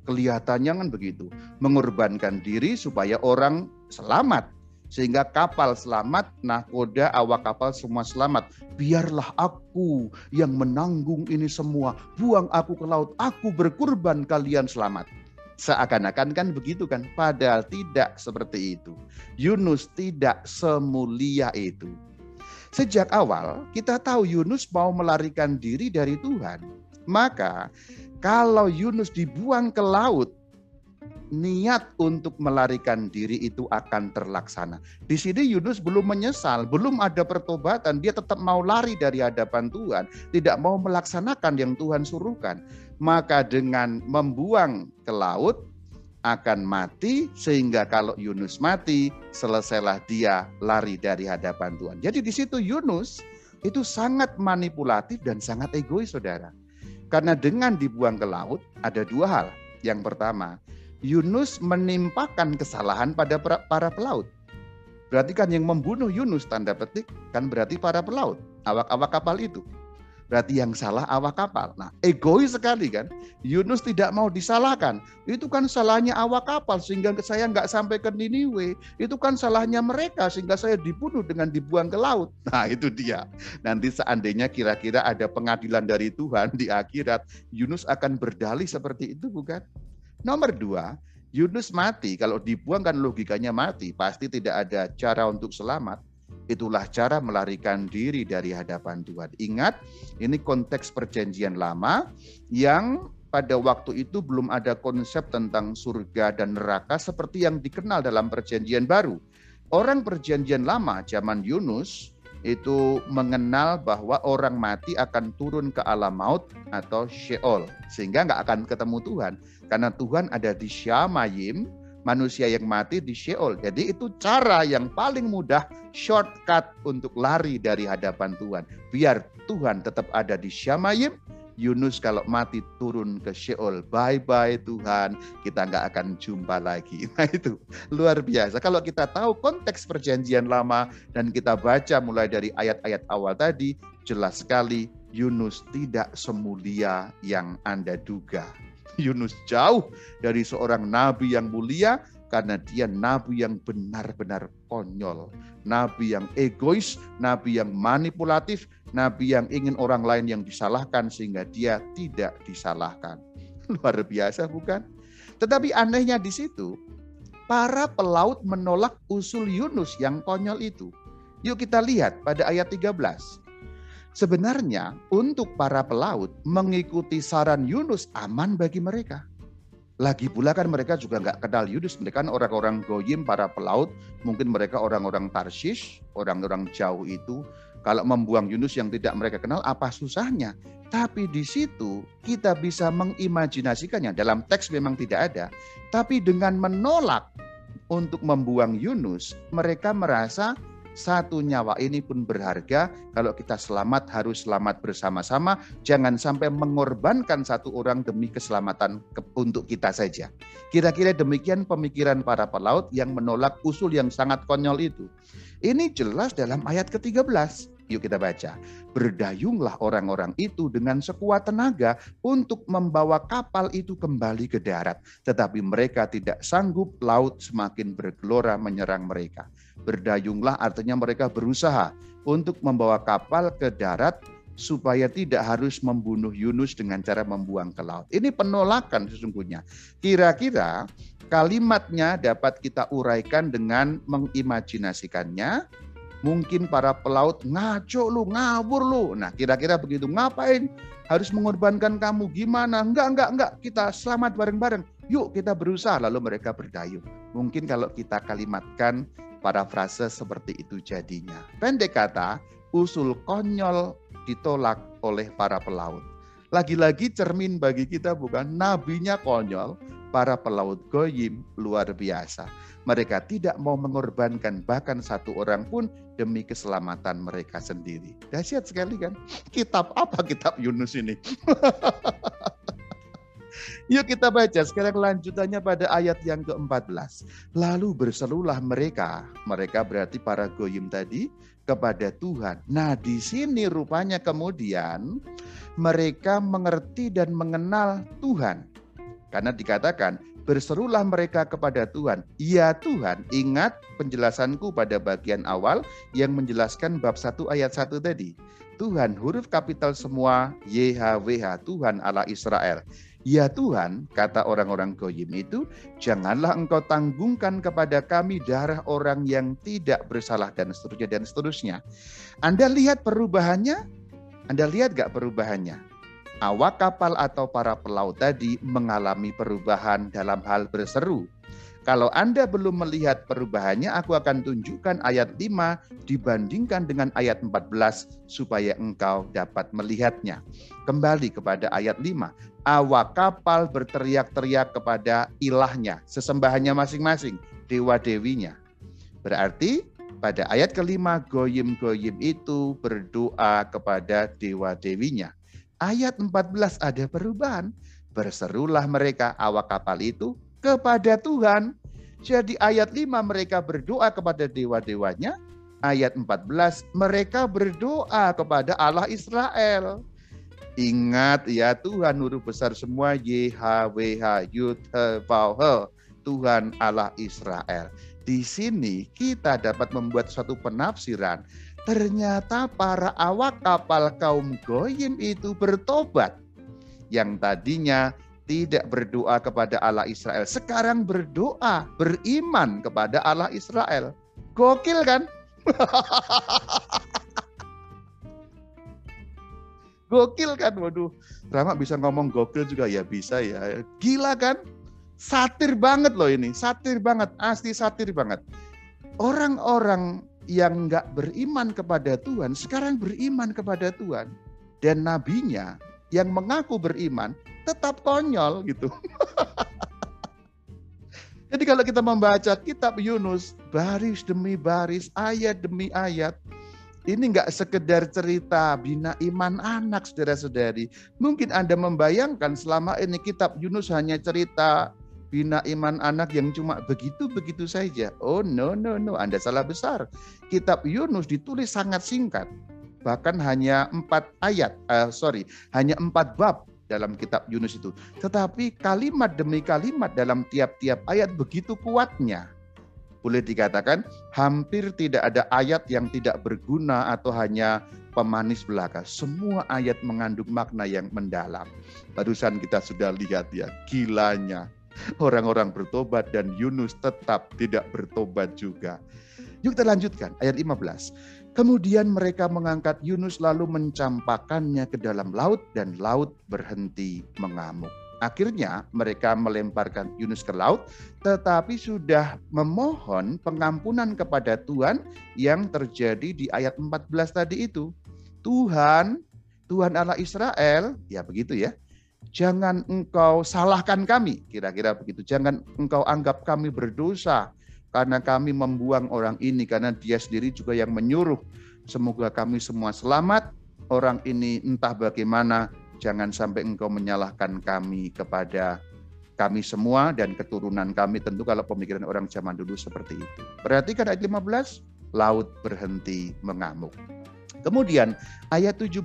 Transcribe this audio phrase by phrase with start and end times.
[0.08, 1.28] Kelihatannya kan begitu,
[1.60, 4.48] mengorbankan diri supaya orang selamat
[4.92, 8.48] sehingga kapal selamat, nahkoda, awak kapal semua selamat.
[8.76, 11.96] Biarlah aku yang menanggung ini semua.
[12.20, 15.08] Buang aku ke laut, aku berkurban kalian selamat.
[15.56, 18.92] Seakan-akan kan begitu kan, padahal tidak seperti itu.
[19.40, 21.88] Yunus tidak semulia itu.
[22.72, 26.64] Sejak awal kita tahu Yunus mau melarikan diri dari Tuhan.
[27.04, 27.68] Maka
[28.24, 30.32] kalau Yunus dibuang ke laut,
[31.32, 34.80] niat untuk melarikan diri itu akan terlaksana.
[35.08, 40.04] Di sini Yunus belum menyesal, belum ada pertobatan, dia tetap mau lari dari hadapan Tuhan,
[40.32, 42.60] tidak mau melaksanakan yang Tuhan suruhkan.
[43.02, 45.71] Maka dengan membuang ke laut
[46.22, 51.98] akan mati sehingga kalau Yunus mati selesailah dia lari dari hadapan Tuhan.
[51.98, 53.22] Jadi di situ Yunus
[53.62, 56.50] itu sangat manipulatif dan sangat egois Saudara.
[57.10, 59.46] Karena dengan dibuang ke laut ada dua hal.
[59.82, 60.56] Yang pertama,
[61.02, 64.24] Yunus menimpakan kesalahan pada para pelaut.
[65.12, 67.04] Berarti kan yang membunuh Yunus tanda petik
[67.36, 69.60] kan berarti para pelaut, awak-awak kapal itu.
[70.30, 71.74] Berarti yang salah awak kapal.
[71.76, 73.10] Nah, egois sekali kan.
[73.42, 75.02] Yunus tidak mau disalahkan.
[75.26, 78.78] Itu kan salahnya awak kapal sehingga saya nggak sampai ke Niniwe.
[78.96, 82.30] Itu kan salahnya mereka sehingga saya dibunuh dengan dibuang ke laut.
[82.52, 83.24] Nah, itu dia.
[83.64, 89.64] Nanti seandainya kira-kira ada pengadilan dari Tuhan di akhirat, Yunus akan berdalih seperti itu bukan?
[90.20, 91.00] Nomor dua,
[91.32, 92.14] Yunus mati.
[92.20, 93.90] Kalau dibuang kan logikanya mati.
[93.96, 96.11] Pasti tidak ada cara untuk selamat.
[96.50, 99.30] Itulah cara melarikan diri dari hadapan Tuhan.
[99.38, 99.78] Ingat,
[100.18, 102.10] ini konteks perjanjian lama
[102.52, 108.28] yang pada waktu itu belum ada konsep tentang surga dan neraka seperti yang dikenal dalam
[108.28, 109.16] perjanjian baru.
[109.72, 112.12] Orang perjanjian lama zaman Yunus
[112.44, 117.64] itu mengenal bahwa orang mati akan turun ke alam maut atau Sheol.
[117.88, 119.34] Sehingga nggak akan ketemu Tuhan.
[119.72, 121.64] Karena Tuhan ada di Syamayim,
[122.02, 123.58] manusia yang mati di Sheol.
[123.62, 128.64] Jadi itu cara yang paling mudah, shortcut untuk lari dari hadapan Tuhan.
[128.90, 131.18] Biar Tuhan tetap ada di Syamayim,
[131.60, 133.84] Yunus kalau mati turun ke Sheol.
[133.92, 137.06] Bye-bye Tuhan, kita nggak akan jumpa lagi.
[137.16, 137.60] Nah itu
[137.92, 138.58] luar biasa.
[138.58, 143.76] Kalau kita tahu konteks perjanjian lama dan kita baca mulai dari ayat-ayat awal tadi,
[144.08, 148.48] jelas sekali Yunus tidak semulia yang Anda duga.
[149.00, 149.88] Yunus jauh
[150.20, 152.00] dari seorang nabi yang mulia
[152.32, 155.28] karena dia nabi yang benar-benar konyol,
[155.68, 158.64] nabi yang egois, nabi yang manipulatif,
[158.96, 163.20] nabi yang ingin orang lain yang disalahkan sehingga dia tidak disalahkan.
[163.76, 164.80] Luar biasa bukan?
[165.44, 166.80] Tetapi anehnya di situ,
[167.44, 170.88] para pelaut menolak usul Yunus yang konyol itu.
[171.44, 172.96] Yuk kita lihat pada ayat 13.
[174.12, 179.24] Sebenarnya untuk para pelaut mengikuti saran Yunus aman bagi mereka.
[179.96, 183.88] Lagi pula kan mereka juga nggak kenal Yunus, mereka kan orang-orang goyim para pelaut,
[184.20, 187.40] mungkin mereka orang-orang Tarsis, orang-orang jauh itu.
[187.82, 190.54] Kalau membuang Yunus yang tidak mereka kenal, apa susahnya?
[190.92, 194.12] Tapi di situ kita bisa mengimajinasikannya.
[194.12, 195.46] Dalam teks memang tidak ada,
[195.88, 197.32] tapi dengan menolak
[197.88, 200.52] untuk membuang Yunus, mereka merasa
[200.92, 202.92] satu nyawa ini pun berharga.
[203.16, 205.56] Kalau kita selamat harus selamat bersama-sama.
[205.84, 210.28] Jangan sampai mengorbankan satu orang demi keselamatan ke, untuk kita saja.
[210.68, 215.08] Kira-kira demikian pemikiran para pelaut yang menolak usul yang sangat konyol itu.
[215.62, 217.72] Ini jelas dalam ayat ke-13.
[217.92, 218.56] Yuk kita baca.
[218.96, 225.00] Berdayunglah orang-orang itu dengan sekuat tenaga untuk membawa kapal itu kembali ke darat.
[225.28, 229.44] Tetapi mereka tidak sanggup laut semakin bergelora menyerang mereka.
[229.82, 231.90] Berdayunglah artinya mereka berusaha
[232.22, 234.20] untuk membawa kapal ke darat
[234.54, 238.06] supaya tidak harus membunuh Yunus dengan cara membuang ke laut.
[238.12, 239.64] Ini penolakan sesungguhnya.
[239.98, 240.86] Kira-kira
[241.32, 245.66] kalimatnya dapat kita uraikan dengan mengimajinasikannya
[246.22, 249.04] Mungkin para pelaut ngaco lu, ngawur lu.
[249.18, 250.06] Nah kira-kira begitu.
[250.06, 250.70] Ngapain?
[251.10, 252.78] Harus mengorbankan kamu gimana?
[252.78, 253.50] Enggak, enggak, enggak.
[253.58, 254.86] Kita selamat bareng-bareng.
[255.10, 255.98] Yuk kita berusaha.
[255.98, 257.02] Lalu mereka berdayung.
[257.34, 259.02] Mungkin kalau kita kalimatkan
[259.42, 261.42] para frase seperti itu jadinya.
[261.58, 262.38] Pendek kata,
[262.72, 266.00] usul konyol ditolak oleh para pelaut.
[266.54, 269.74] Lagi-lagi cermin bagi kita bukan nabinya konyol,
[270.12, 272.46] para pelaut goyim luar biasa.
[272.84, 275.88] Mereka tidak mau mengorbankan bahkan satu orang pun
[276.20, 278.12] demi keselamatan mereka sendiri.
[278.28, 279.16] Dahsyat sekali kan?
[279.48, 281.16] Kitab apa kitab Yunus ini?
[283.88, 287.26] Yuk kita baca sekarang lanjutannya pada ayat yang ke-14.
[287.56, 291.28] Lalu berselulah mereka, mereka berarti para goyim tadi,
[291.62, 292.58] kepada Tuhan.
[292.66, 295.22] Nah di sini rupanya kemudian
[295.78, 298.66] mereka mengerti dan mengenal Tuhan.
[299.32, 302.26] Karena dikatakan, berserulah mereka kepada Tuhan.
[302.36, 308.34] Ya Tuhan, ingat penjelasanku pada bagian awal yang menjelaskan bab 1 ayat 1 tadi.
[308.76, 312.82] Tuhan, huruf kapital semua, YHWH, Tuhan Allah Israel.
[313.22, 315.62] Ya Tuhan, kata orang-orang Goyim itu,
[316.02, 321.76] janganlah engkau tanggungkan kepada kami darah orang yang tidak bersalah dan seterusnya dan seterusnya.
[322.42, 323.86] Anda lihat perubahannya?
[324.50, 325.78] Anda lihat gak perubahannya?
[326.42, 331.30] Awak kapal atau para pelaut tadi mengalami perubahan dalam hal berseru.
[331.82, 338.78] Kalau Anda belum melihat perubahannya, aku akan tunjukkan ayat 5 dibandingkan dengan ayat 14 supaya
[338.78, 340.46] engkau dapat melihatnya.
[340.86, 342.30] Kembali kepada ayat 5
[342.62, 347.34] awak kapal berteriak-teriak kepada ilahnya, sesembahannya masing-masing,
[347.66, 348.54] dewa-dewinya.
[349.26, 349.82] Berarti
[350.22, 355.34] pada ayat kelima, goyim-goyim itu berdoa kepada dewa-dewinya.
[355.82, 357.74] Ayat 14 ada perubahan.
[358.12, 361.74] Berserulah mereka awak kapal itu kepada Tuhan.
[362.22, 365.34] Jadi ayat 5 mereka berdoa kepada dewa-dewanya.
[365.82, 370.06] Ayat 14 mereka berdoa kepada Allah Israel.
[370.78, 374.78] Ingat ya Tuhan huruf besar semua YHWH Yud
[376.22, 377.90] Tuhan Allah Israel.
[378.22, 381.42] Di sini kita dapat membuat suatu penafsiran.
[381.82, 386.38] Ternyata para awak kapal kaum Goyim itu bertobat.
[387.10, 388.14] Yang tadinya
[388.52, 390.44] tidak berdoa kepada Allah Israel.
[390.44, 394.12] Sekarang berdoa, beriman kepada Allah Israel.
[394.52, 395.24] Gokil kan?
[400.12, 401.08] Gokil kan, waduh.
[401.48, 403.80] Rama bisa ngomong gokil juga ya bisa ya.
[403.96, 404.60] Gila kan?
[405.16, 408.44] Satir banget loh ini, satir banget, asli satir banget.
[409.16, 414.28] Orang-orang yang nggak beriman kepada Tuhan sekarang beriman kepada Tuhan
[414.82, 415.78] dan nabinya
[416.12, 417.32] yang mengaku beriman
[417.64, 418.90] tetap konyol gitu.
[421.52, 426.32] Jadi kalau kita membaca kitab Yunus baris demi baris, ayat demi ayat,
[427.04, 430.88] ini nggak sekedar cerita bina iman anak saudara-saudari.
[431.20, 434.96] Mungkin Anda membayangkan selama ini kitab Yunus hanya cerita
[435.28, 438.16] bina iman anak yang cuma begitu-begitu saja.
[438.24, 440.08] Oh no, no, no, Anda salah besar.
[440.48, 442.48] Kitab Yunus ditulis sangat singkat.
[443.04, 445.44] Bahkan hanya empat ayat, uh, sorry,
[445.76, 447.88] hanya empat bab dalam kitab Yunus itu.
[448.20, 452.52] Tetapi kalimat demi kalimat dalam tiap-tiap ayat begitu kuatnya
[453.22, 454.02] boleh dikatakan
[454.34, 457.80] hampir tidak ada ayat yang tidak berguna atau hanya
[458.12, 459.06] pemanis belaka.
[459.06, 461.70] Semua ayat mengandung makna yang mendalam.
[462.18, 464.68] Barusan kita sudah lihat ya, gilanya.
[465.22, 469.00] Orang-orang bertobat dan Yunus tetap tidak bertobat juga.
[469.62, 471.41] Yuk kita lanjutkan ayat 15.
[471.52, 477.92] Kemudian mereka mengangkat Yunus lalu mencampakkannya ke dalam laut dan laut berhenti mengamuk.
[478.24, 480.88] Akhirnya mereka melemparkan Yunus ke laut,
[481.20, 485.04] tetapi sudah memohon pengampunan kepada Tuhan
[485.36, 487.92] yang terjadi di ayat 14 tadi itu.
[488.40, 489.20] Tuhan,
[489.68, 491.76] Tuhan Allah Israel, ya begitu ya.
[492.32, 495.20] Jangan engkau salahkan kami, kira-kira begitu.
[495.20, 497.52] Jangan engkau anggap kami berdosa
[497.92, 501.38] karena kami membuang orang ini karena dia sendiri juga yang menyuruh.
[501.84, 503.52] Semoga kami semua selamat.
[503.92, 505.68] Orang ini entah bagaimana
[506.00, 508.80] jangan sampai engkau menyalahkan kami kepada
[509.36, 513.42] kami semua dan keturunan kami tentu kalau pemikiran orang zaman dulu seperti itu.
[513.60, 516.94] Perhatikan ayat 15, laut berhenti mengamuk.
[517.60, 518.16] Kemudian
[518.54, 519.02] ayat 17,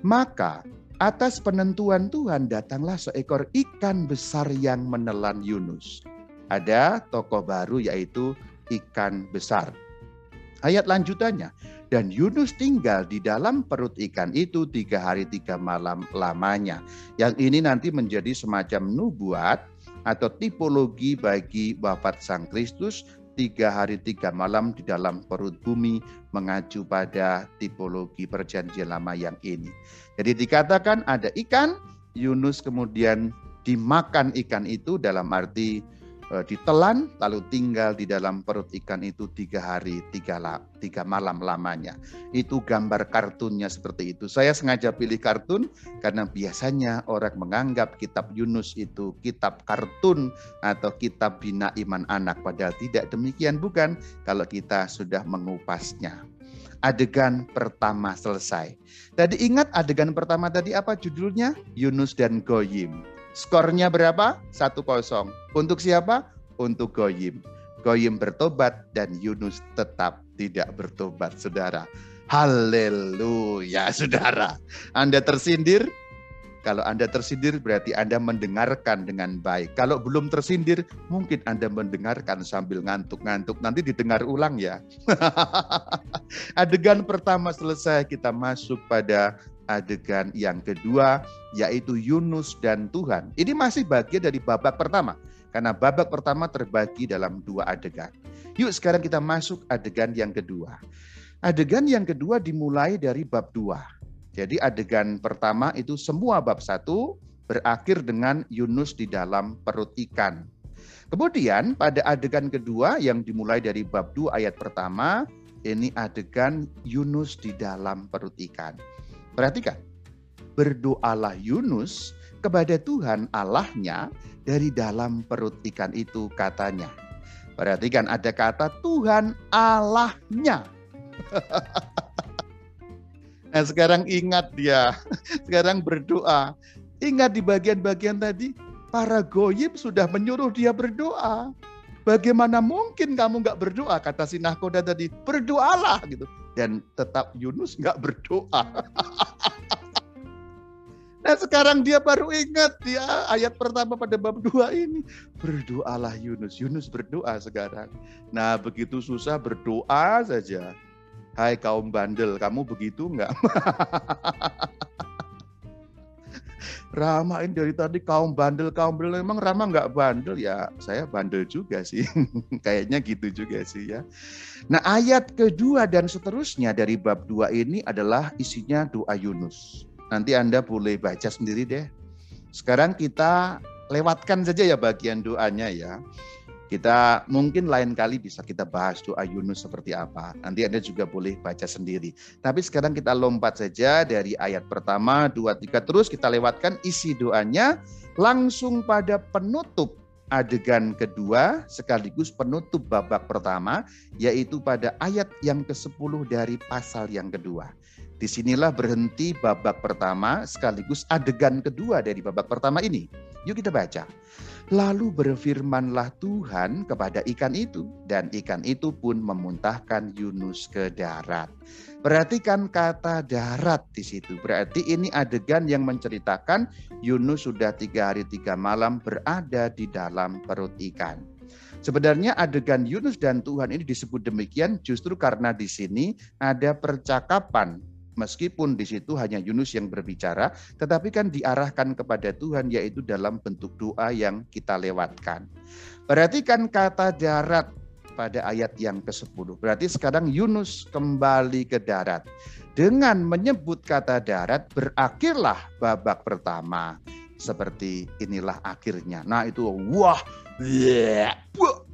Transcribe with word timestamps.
maka 0.00 0.64
atas 1.02 1.42
penentuan 1.42 2.08
Tuhan 2.08 2.48
datanglah 2.48 2.96
seekor 2.96 3.50
ikan 3.52 4.06
besar 4.08 4.48
yang 4.54 4.86
menelan 4.86 5.42
Yunus. 5.42 6.00
Ada 6.48 7.04
tokoh 7.08 7.44
baru 7.44 7.80
yaitu 7.80 8.36
ikan 8.72 9.28
besar. 9.32 9.72
Ayat 10.64 10.88
lanjutannya, 10.88 11.52
dan 11.92 12.08
Yunus 12.08 12.56
tinggal 12.56 13.04
di 13.04 13.20
dalam 13.20 13.62
perut 13.62 13.92
ikan 14.00 14.32
itu 14.32 14.64
tiga 14.66 14.98
hari 14.98 15.28
tiga 15.28 15.60
malam 15.60 16.02
lamanya. 16.16 16.80
Yang 17.20 17.38
ini 17.38 17.58
nanti 17.60 17.92
menjadi 17.92 18.32
semacam 18.32 18.88
nubuat 18.88 19.62
atau 20.08 20.28
tipologi 20.40 21.14
bagi 21.14 21.76
wafat 21.78 22.18
Sang 22.18 22.48
Kristus 22.48 23.04
tiga 23.38 23.70
hari 23.70 23.98
tiga 24.00 24.30
malam 24.34 24.72
di 24.72 24.82
dalam 24.86 25.22
perut 25.26 25.58
bumi 25.62 26.02
mengacu 26.34 26.82
pada 26.86 27.46
tipologi 27.62 28.26
perjanjian 28.26 28.90
lama 28.90 29.12
yang 29.14 29.38
ini. 29.46 29.70
Jadi 30.18 30.34
dikatakan 30.34 31.06
ada 31.06 31.30
ikan, 31.34 31.78
Yunus 32.14 32.62
kemudian 32.62 33.34
dimakan 33.66 34.30
ikan 34.34 34.66
itu 34.66 34.98
dalam 34.98 35.30
arti 35.34 35.82
ditelan 36.42 37.12
lalu 37.22 37.44
tinggal 37.52 37.94
di 37.94 38.08
dalam 38.08 38.42
perut 38.42 38.66
ikan 38.72 39.06
itu 39.06 39.30
tiga 39.30 39.62
hari 39.62 40.02
tiga, 40.10 40.58
tiga 40.82 41.06
malam 41.06 41.38
lamanya. 41.38 41.94
Itu 42.34 42.64
gambar 42.64 43.12
kartunnya 43.12 43.70
seperti 43.70 44.16
itu. 44.16 44.26
Saya 44.26 44.50
sengaja 44.50 44.90
pilih 44.90 45.22
kartun 45.22 45.70
karena 46.02 46.26
biasanya 46.26 47.06
orang 47.06 47.38
menganggap 47.38 48.00
kitab 48.00 48.34
Yunus 48.34 48.74
itu 48.74 49.14
kitab 49.22 49.62
kartun 49.68 50.34
atau 50.64 50.90
kitab 50.98 51.38
bina 51.38 51.70
iman 51.78 52.02
anak. 52.10 52.42
Padahal 52.42 52.74
tidak 52.82 53.12
demikian 53.14 53.62
bukan 53.62 53.94
kalau 54.26 54.42
kita 54.48 54.90
sudah 54.90 55.22
mengupasnya 55.22 56.26
adegan 56.84 57.48
pertama 57.48 58.12
selesai. 58.12 58.76
Tadi 59.16 59.40
ingat 59.40 59.72
adegan 59.72 60.12
pertama 60.12 60.52
tadi 60.52 60.76
apa 60.76 60.92
judulnya? 60.92 61.56
Yunus 61.72 62.12
dan 62.12 62.44
Goyim. 62.44 63.13
Skornya 63.34 63.90
berapa? 63.90 64.38
1-0. 64.54 64.78
Untuk 65.58 65.82
siapa? 65.82 66.30
Untuk 66.54 66.94
Goyim. 66.94 67.42
Goyim 67.82 68.14
bertobat 68.16 68.94
dan 68.94 69.10
Yunus 69.18 69.58
tetap 69.74 70.22
tidak 70.38 70.70
bertobat, 70.78 71.34
saudara. 71.34 71.82
Haleluya, 72.30 73.90
saudara. 73.98 74.54
Anda 74.94 75.18
tersindir? 75.18 75.90
Kalau 76.64 76.80
Anda 76.80 77.04
tersindir 77.04 77.60
berarti 77.60 77.92
Anda 77.92 78.16
mendengarkan 78.16 79.04
dengan 79.04 79.36
baik. 79.44 79.76
Kalau 79.76 80.00
belum 80.00 80.32
tersindir, 80.32 80.80
mungkin 81.12 81.44
Anda 81.44 81.68
mendengarkan 81.68 82.40
sambil 82.40 82.80
ngantuk-ngantuk. 82.80 83.60
Nanti 83.60 83.84
didengar 83.84 84.24
ulang 84.24 84.56
ya. 84.56 84.80
adegan 86.56 87.04
pertama 87.04 87.52
selesai, 87.52 88.08
kita 88.08 88.32
masuk 88.32 88.80
pada 88.88 89.36
adegan 89.70 90.30
yang 90.36 90.60
kedua, 90.60 91.22
yaitu 91.56 91.96
Yunus 91.96 92.58
dan 92.60 92.90
Tuhan. 92.90 93.32
Ini 93.38 93.52
masih 93.56 93.84
bagian 93.84 94.24
dari 94.24 94.38
babak 94.38 94.76
pertama. 94.76 95.16
Karena 95.54 95.70
babak 95.70 96.10
pertama 96.10 96.50
terbagi 96.50 97.06
dalam 97.06 97.38
dua 97.46 97.62
adegan. 97.70 98.10
Yuk 98.58 98.74
sekarang 98.74 99.02
kita 99.02 99.22
masuk 99.22 99.62
adegan 99.70 100.10
yang 100.14 100.34
kedua. 100.34 100.82
Adegan 101.38 101.86
yang 101.86 102.02
kedua 102.02 102.42
dimulai 102.42 102.98
dari 102.98 103.22
bab 103.22 103.54
dua. 103.54 103.78
Jadi 104.34 104.58
adegan 104.58 105.22
pertama 105.22 105.70
itu 105.78 105.94
semua 105.94 106.42
bab 106.42 106.58
satu 106.58 107.14
berakhir 107.46 108.02
dengan 108.02 108.42
Yunus 108.50 108.98
di 108.98 109.06
dalam 109.06 109.54
perut 109.62 109.94
ikan. 109.94 110.42
Kemudian 111.12 111.78
pada 111.78 112.02
adegan 112.02 112.50
kedua 112.50 112.98
yang 112.98 113.22
dimulai 113.22 113.62
dari 113.62 113.86
bab 113.86 114.16
2 114.16 114.34
ayat 114.34 114.58
pertama, 114.58 115.28
ini 115.62 115.94
adegan 115.94 116.66
Yunus 116.82 117.38
di 117.38 117.54
dalam 117.54 118.10
perut 118.10 118.34
ikan. 118.50 118.74
Perhatikan, 119.34 119.78
berdoalah 120.54 121.34
Yunus 121.38 122.14
kepada 122.38 122.78
Tuhan 122.78 123.26
Allahnya 123.34 124.10
dari 124.46 124.70
dalam 124.70 125.26
perut 125.26 125.58
ikan 125.74 125.90
itu 125.94 126.30
katanya. 126.38 126.90
Perhatikan 127.54 128.10
ada 128.10 128.30
kata 128.34 128.70
Tuhan 128.82 129.34
Allahnya. 129.50 130.66
Nah 133.54 133.62
sekarang 133.62 134.02
ingat 134.10 134.50
dia, 134.58 134.98
sekarang 135.46 135.78
berdoa. 135.78 136.58
Ingat 136.98 137.38
di 137.38 137.42
bagian-bagian 137.42 138.18
tadi, 138.18 138.50
para 138.90 139.22
goyim 139.22 139.78
sudah 139.78 140.10
menyuruh 140.10 140.50
dia 140.50 140.74
berdoa. 140.74 141.54
Bagaimana 142.02 142.58
mungkin 142.58 143.14
kamu 143.14 143.46
nggak 143.46 143.58
berdoa? 143.62 144.02
Kata 144.02 144.26
si 144.26 144.42
nahkoda 144.42 144.82
tadi, 144.82 145.06
berdoalah 145.06 146.02
gitu. 146.10 146.26
Dan 146.58 146.82
tetap 146.98 147.30
Yunus 147.38 147.78
nggak 147.78 148.02
berdoa. 148.02 148.62
Nah 151.24 151.40
sekarang 151.40 151.80
dia 151.80 151.96
baru 151.96 152.28
ingat 152.28 152.76
dia 152.84 153.00
ayat 153.32 153.56
pertama 153.56 153.96
pada 153.96 154.20
bab 154.20 154.44
2 154.44 154.60
ini. 154.76 155.00
Berdoalah 155.40 156.20
Yunus. 156.20 156.60
Yunus 156.60 156.84
berdoa 156.84 157.40
sekarang. 157.40 157.88
Nah 158.28 158.60
begitu 158.60 159.00
susah 159.00 159.40
berdoa 159.40 160.20
saja. 160.20 160.76
Hai 161.34 161.56
kaum 161.56 161.90
bandel, 161.90 162.36
kamu 162.36 162.62
begitu 162.62 163.08
enggak? 163.10 163.32
Rama 166.94 167.42
ini 167.42 167.50
dari 167.58 167.74
tadi 167.74 167.98
kaum 167.98 168.30
bandel, 168.30 168.70
kaum 168.70 168.94
bandel. 168.94 169.18
Memang 169.18 169.42
Rama 169.42 169.66
enggak 169.66 169.90
bandel 169.96 170.38
ya? 170.38 170.70
Saya 170.78 171.08
bandel 171.08 171.42
juga 171.48 171.82
sih. 171.82 172.06
Kayaknya 172.64 173.02
gitu 173.02 173.32
juga 173.32 173.64
sih 173.66 173.96
ya. 173.96 174.06
Nah 174.70 174.78
ayat 174.84 175.34
kedua 175.34 175.90
dan 175.90 176.06
seterusnya 176.06 176.70
dari 176.70 176.94
bab 176.94 177.26
dua 177.26 177.50
ini 177.50 177.82
adalah 177.82 178.30
isinya 178.38 178.86
doa 178.86 179.16
Yunus. 179.18 179.90
Nanti 180.12 180.36
Anda 180.36 180.60
boleh 180.60 181.00
baca 181.00 181.28
sendiri 181.28 181.64
deh. 181.64 181.86
Sekarang 182.52 182.94
kita 182.94 183.60
lewatkan 183.92 184.44
saja 184.46 184.64
ya 184.64 184.76
bagian 184.76 185.24
doanya 185.24 185.68
ya. 185.70 186.02
Kita 186.64 187.22
mungkin 187.30 187.68
lain 187.68 187.94
kali 187.94 188.18
bisa 188.18 188.40
kita 188.42 188.64
bahas 188.66 188.98
doa 189.04 189.22
Yunus 189.22 189.62
seperti 189.62 189.94
apa. 189.94 190.34
Nanti 190.42 190.64
Anda 190.64 190.80
juga 190.80 191.04
boleh 191.06 191.36
baca 191.38 191.68
sendiri. 191.68 192.10
Tapi 192.40 192.64
sekarang 192.64 192.96
kita 192.96 193.14
lompat 193.14 193.60
saja 193.60 194.02
dari 194.02 194.34
ayat 194.40 194.66
pertama, 194.66 195.28
dua, 195.30 195.54
tiga, 195.54 195.78
terus 195.84 196.10
kita 196.10 196.26
lewatkan 196.26 196.80
isi 196.82 197.14
doanya 197.14 197.78
langsung 198.16 198.82
pada 198.82 199.20
penutup 199.20 200.04
adegan 200.32 200.96
kedua 200.96 201.68
sekaligus 201.68 202.32
penutup 202.32 202.80
babak 202.88 203.28
pertama 203.28 203.84
yaitu 204.16 204.56
pada 204.58 204.96
ayat 204.98 205.28
yang 205.44 205.60
ke-10 205.62 206.12
dari 206.26 206.56
pasal 206.70 207.12
yang 207.12 207.28
kedua. 207.28 207.70
Di 208.14 208.30
sinilah 208.30 208.70
berhenti 208.70 209.34
babak 209.34 209.82
pertama 209.82 210.46
sekaligus 210.46 211.02
adegan 211.10 211.58
kedua 211.60 211.98
dari 212.00 212.22
babak 212.22 212.46
pertama 212.46 212.78
ini. 212.80 213.10
Yuk 213.44 213.60
kita 213.60 213.68
baca. 213.68 214.08
Lalu 214.72 215.12
berfirmanlah 215.12 216.16
Tuhan 216.24 216.88
kepada 216.88 217.20
ikan 217.28 217.52
itu, 217.52 217.84
dan 218.08 218.32
ikan 218.32 218.64
itu 218.64 218.96
pun 218.96 219.20
memuntahkan 219.20 220.16
Yunus 220.16 220.72
ke 220.72 220.88
darat. 220.88 221.52
Perhatikan 222.00 222.72
kata 222.72 223.20
darat 223.20 223.84
di 223.92 224.00
situ. 224.00 224.40
Berarti 224.40 224.80
ini 224.88 225.12
adegan 225.12 225.68
yang 225.68 225.84
menceritakan 225.84 226.64
Yunus 227.04 227.44
sudah 227.44 227.76
tiga 227.76 228.12
hari 228.12 228.24
tiga 228.24 228.56
malam 228.56 229.04
berada 229.04 229.68
di 229.68 229.84
dalam 229.84 230.40
perut 230.40 230.72
ikan. 230.80 231.20
Sebenarnya 231.84 232.32
adegan 232.40 232.88
Yunus 232.88 233.20
dan 233.20 233.44
Tuhan 233.44 233.68
ini 233.68 233.84
disebut 233.84 234.24
demikian 234.24 234.80
justru 234.80 235.12
karena 235.12 235.52
di 235.52 235.68
sini 235.68 236.16
ada 236.40 236.72
percakapan 236.72 237.84
Meskipun 238.14 238.78
di 238.78 238.86
situ 238.86 239.18
hanya 239.18 239.42
Yunus 239.42 239.74
yang 239.74 239.90
berbicara, 239.90 240.54
tetapi 240.78 241.10
kan 241.10 241.30
diarahkan 241.30 241.98
kepada 241.98 242.30
Tuhan 242.30 242.70
yaitu 242.70 243.02
dalam 243.02 243.42
bentuk 243.42 243.74
doa 243.76 244.14
yang 244.14 244.46
kita 244.54 244.78
lewatkan. 244.78 245.50
Perhatikan 246.06 246.70
kata 246.70 247.10
darat 247.16 247.72
pada 248.14 248.46
ayat 248.46 248.78
yang 248.78 249.02
ke-10. 249.02 249.58
Berarti 249.58 249.90
sekarang 249.90 250.30
Yunus 250.30 250.86
kembali 250.94 251.66
ke 251.66 251.82
darat. 251.82 252.22
Dengan 252.74 253.22
menyebut 253.22 253.82
kata 253.82 254.22
darat 254.22 254.70
berakhirlah 254.70 255.58
babak 255.82 256.22
pertama. 256.22 256.98
Seperti 257.34 258.06
inilah 258.22 258.62
akhirnya. 258.62 259.26
Nah 259.26 259.44
itu 259.44 259.66
wah, 259.90 260.22
yeah, 260.62 261.34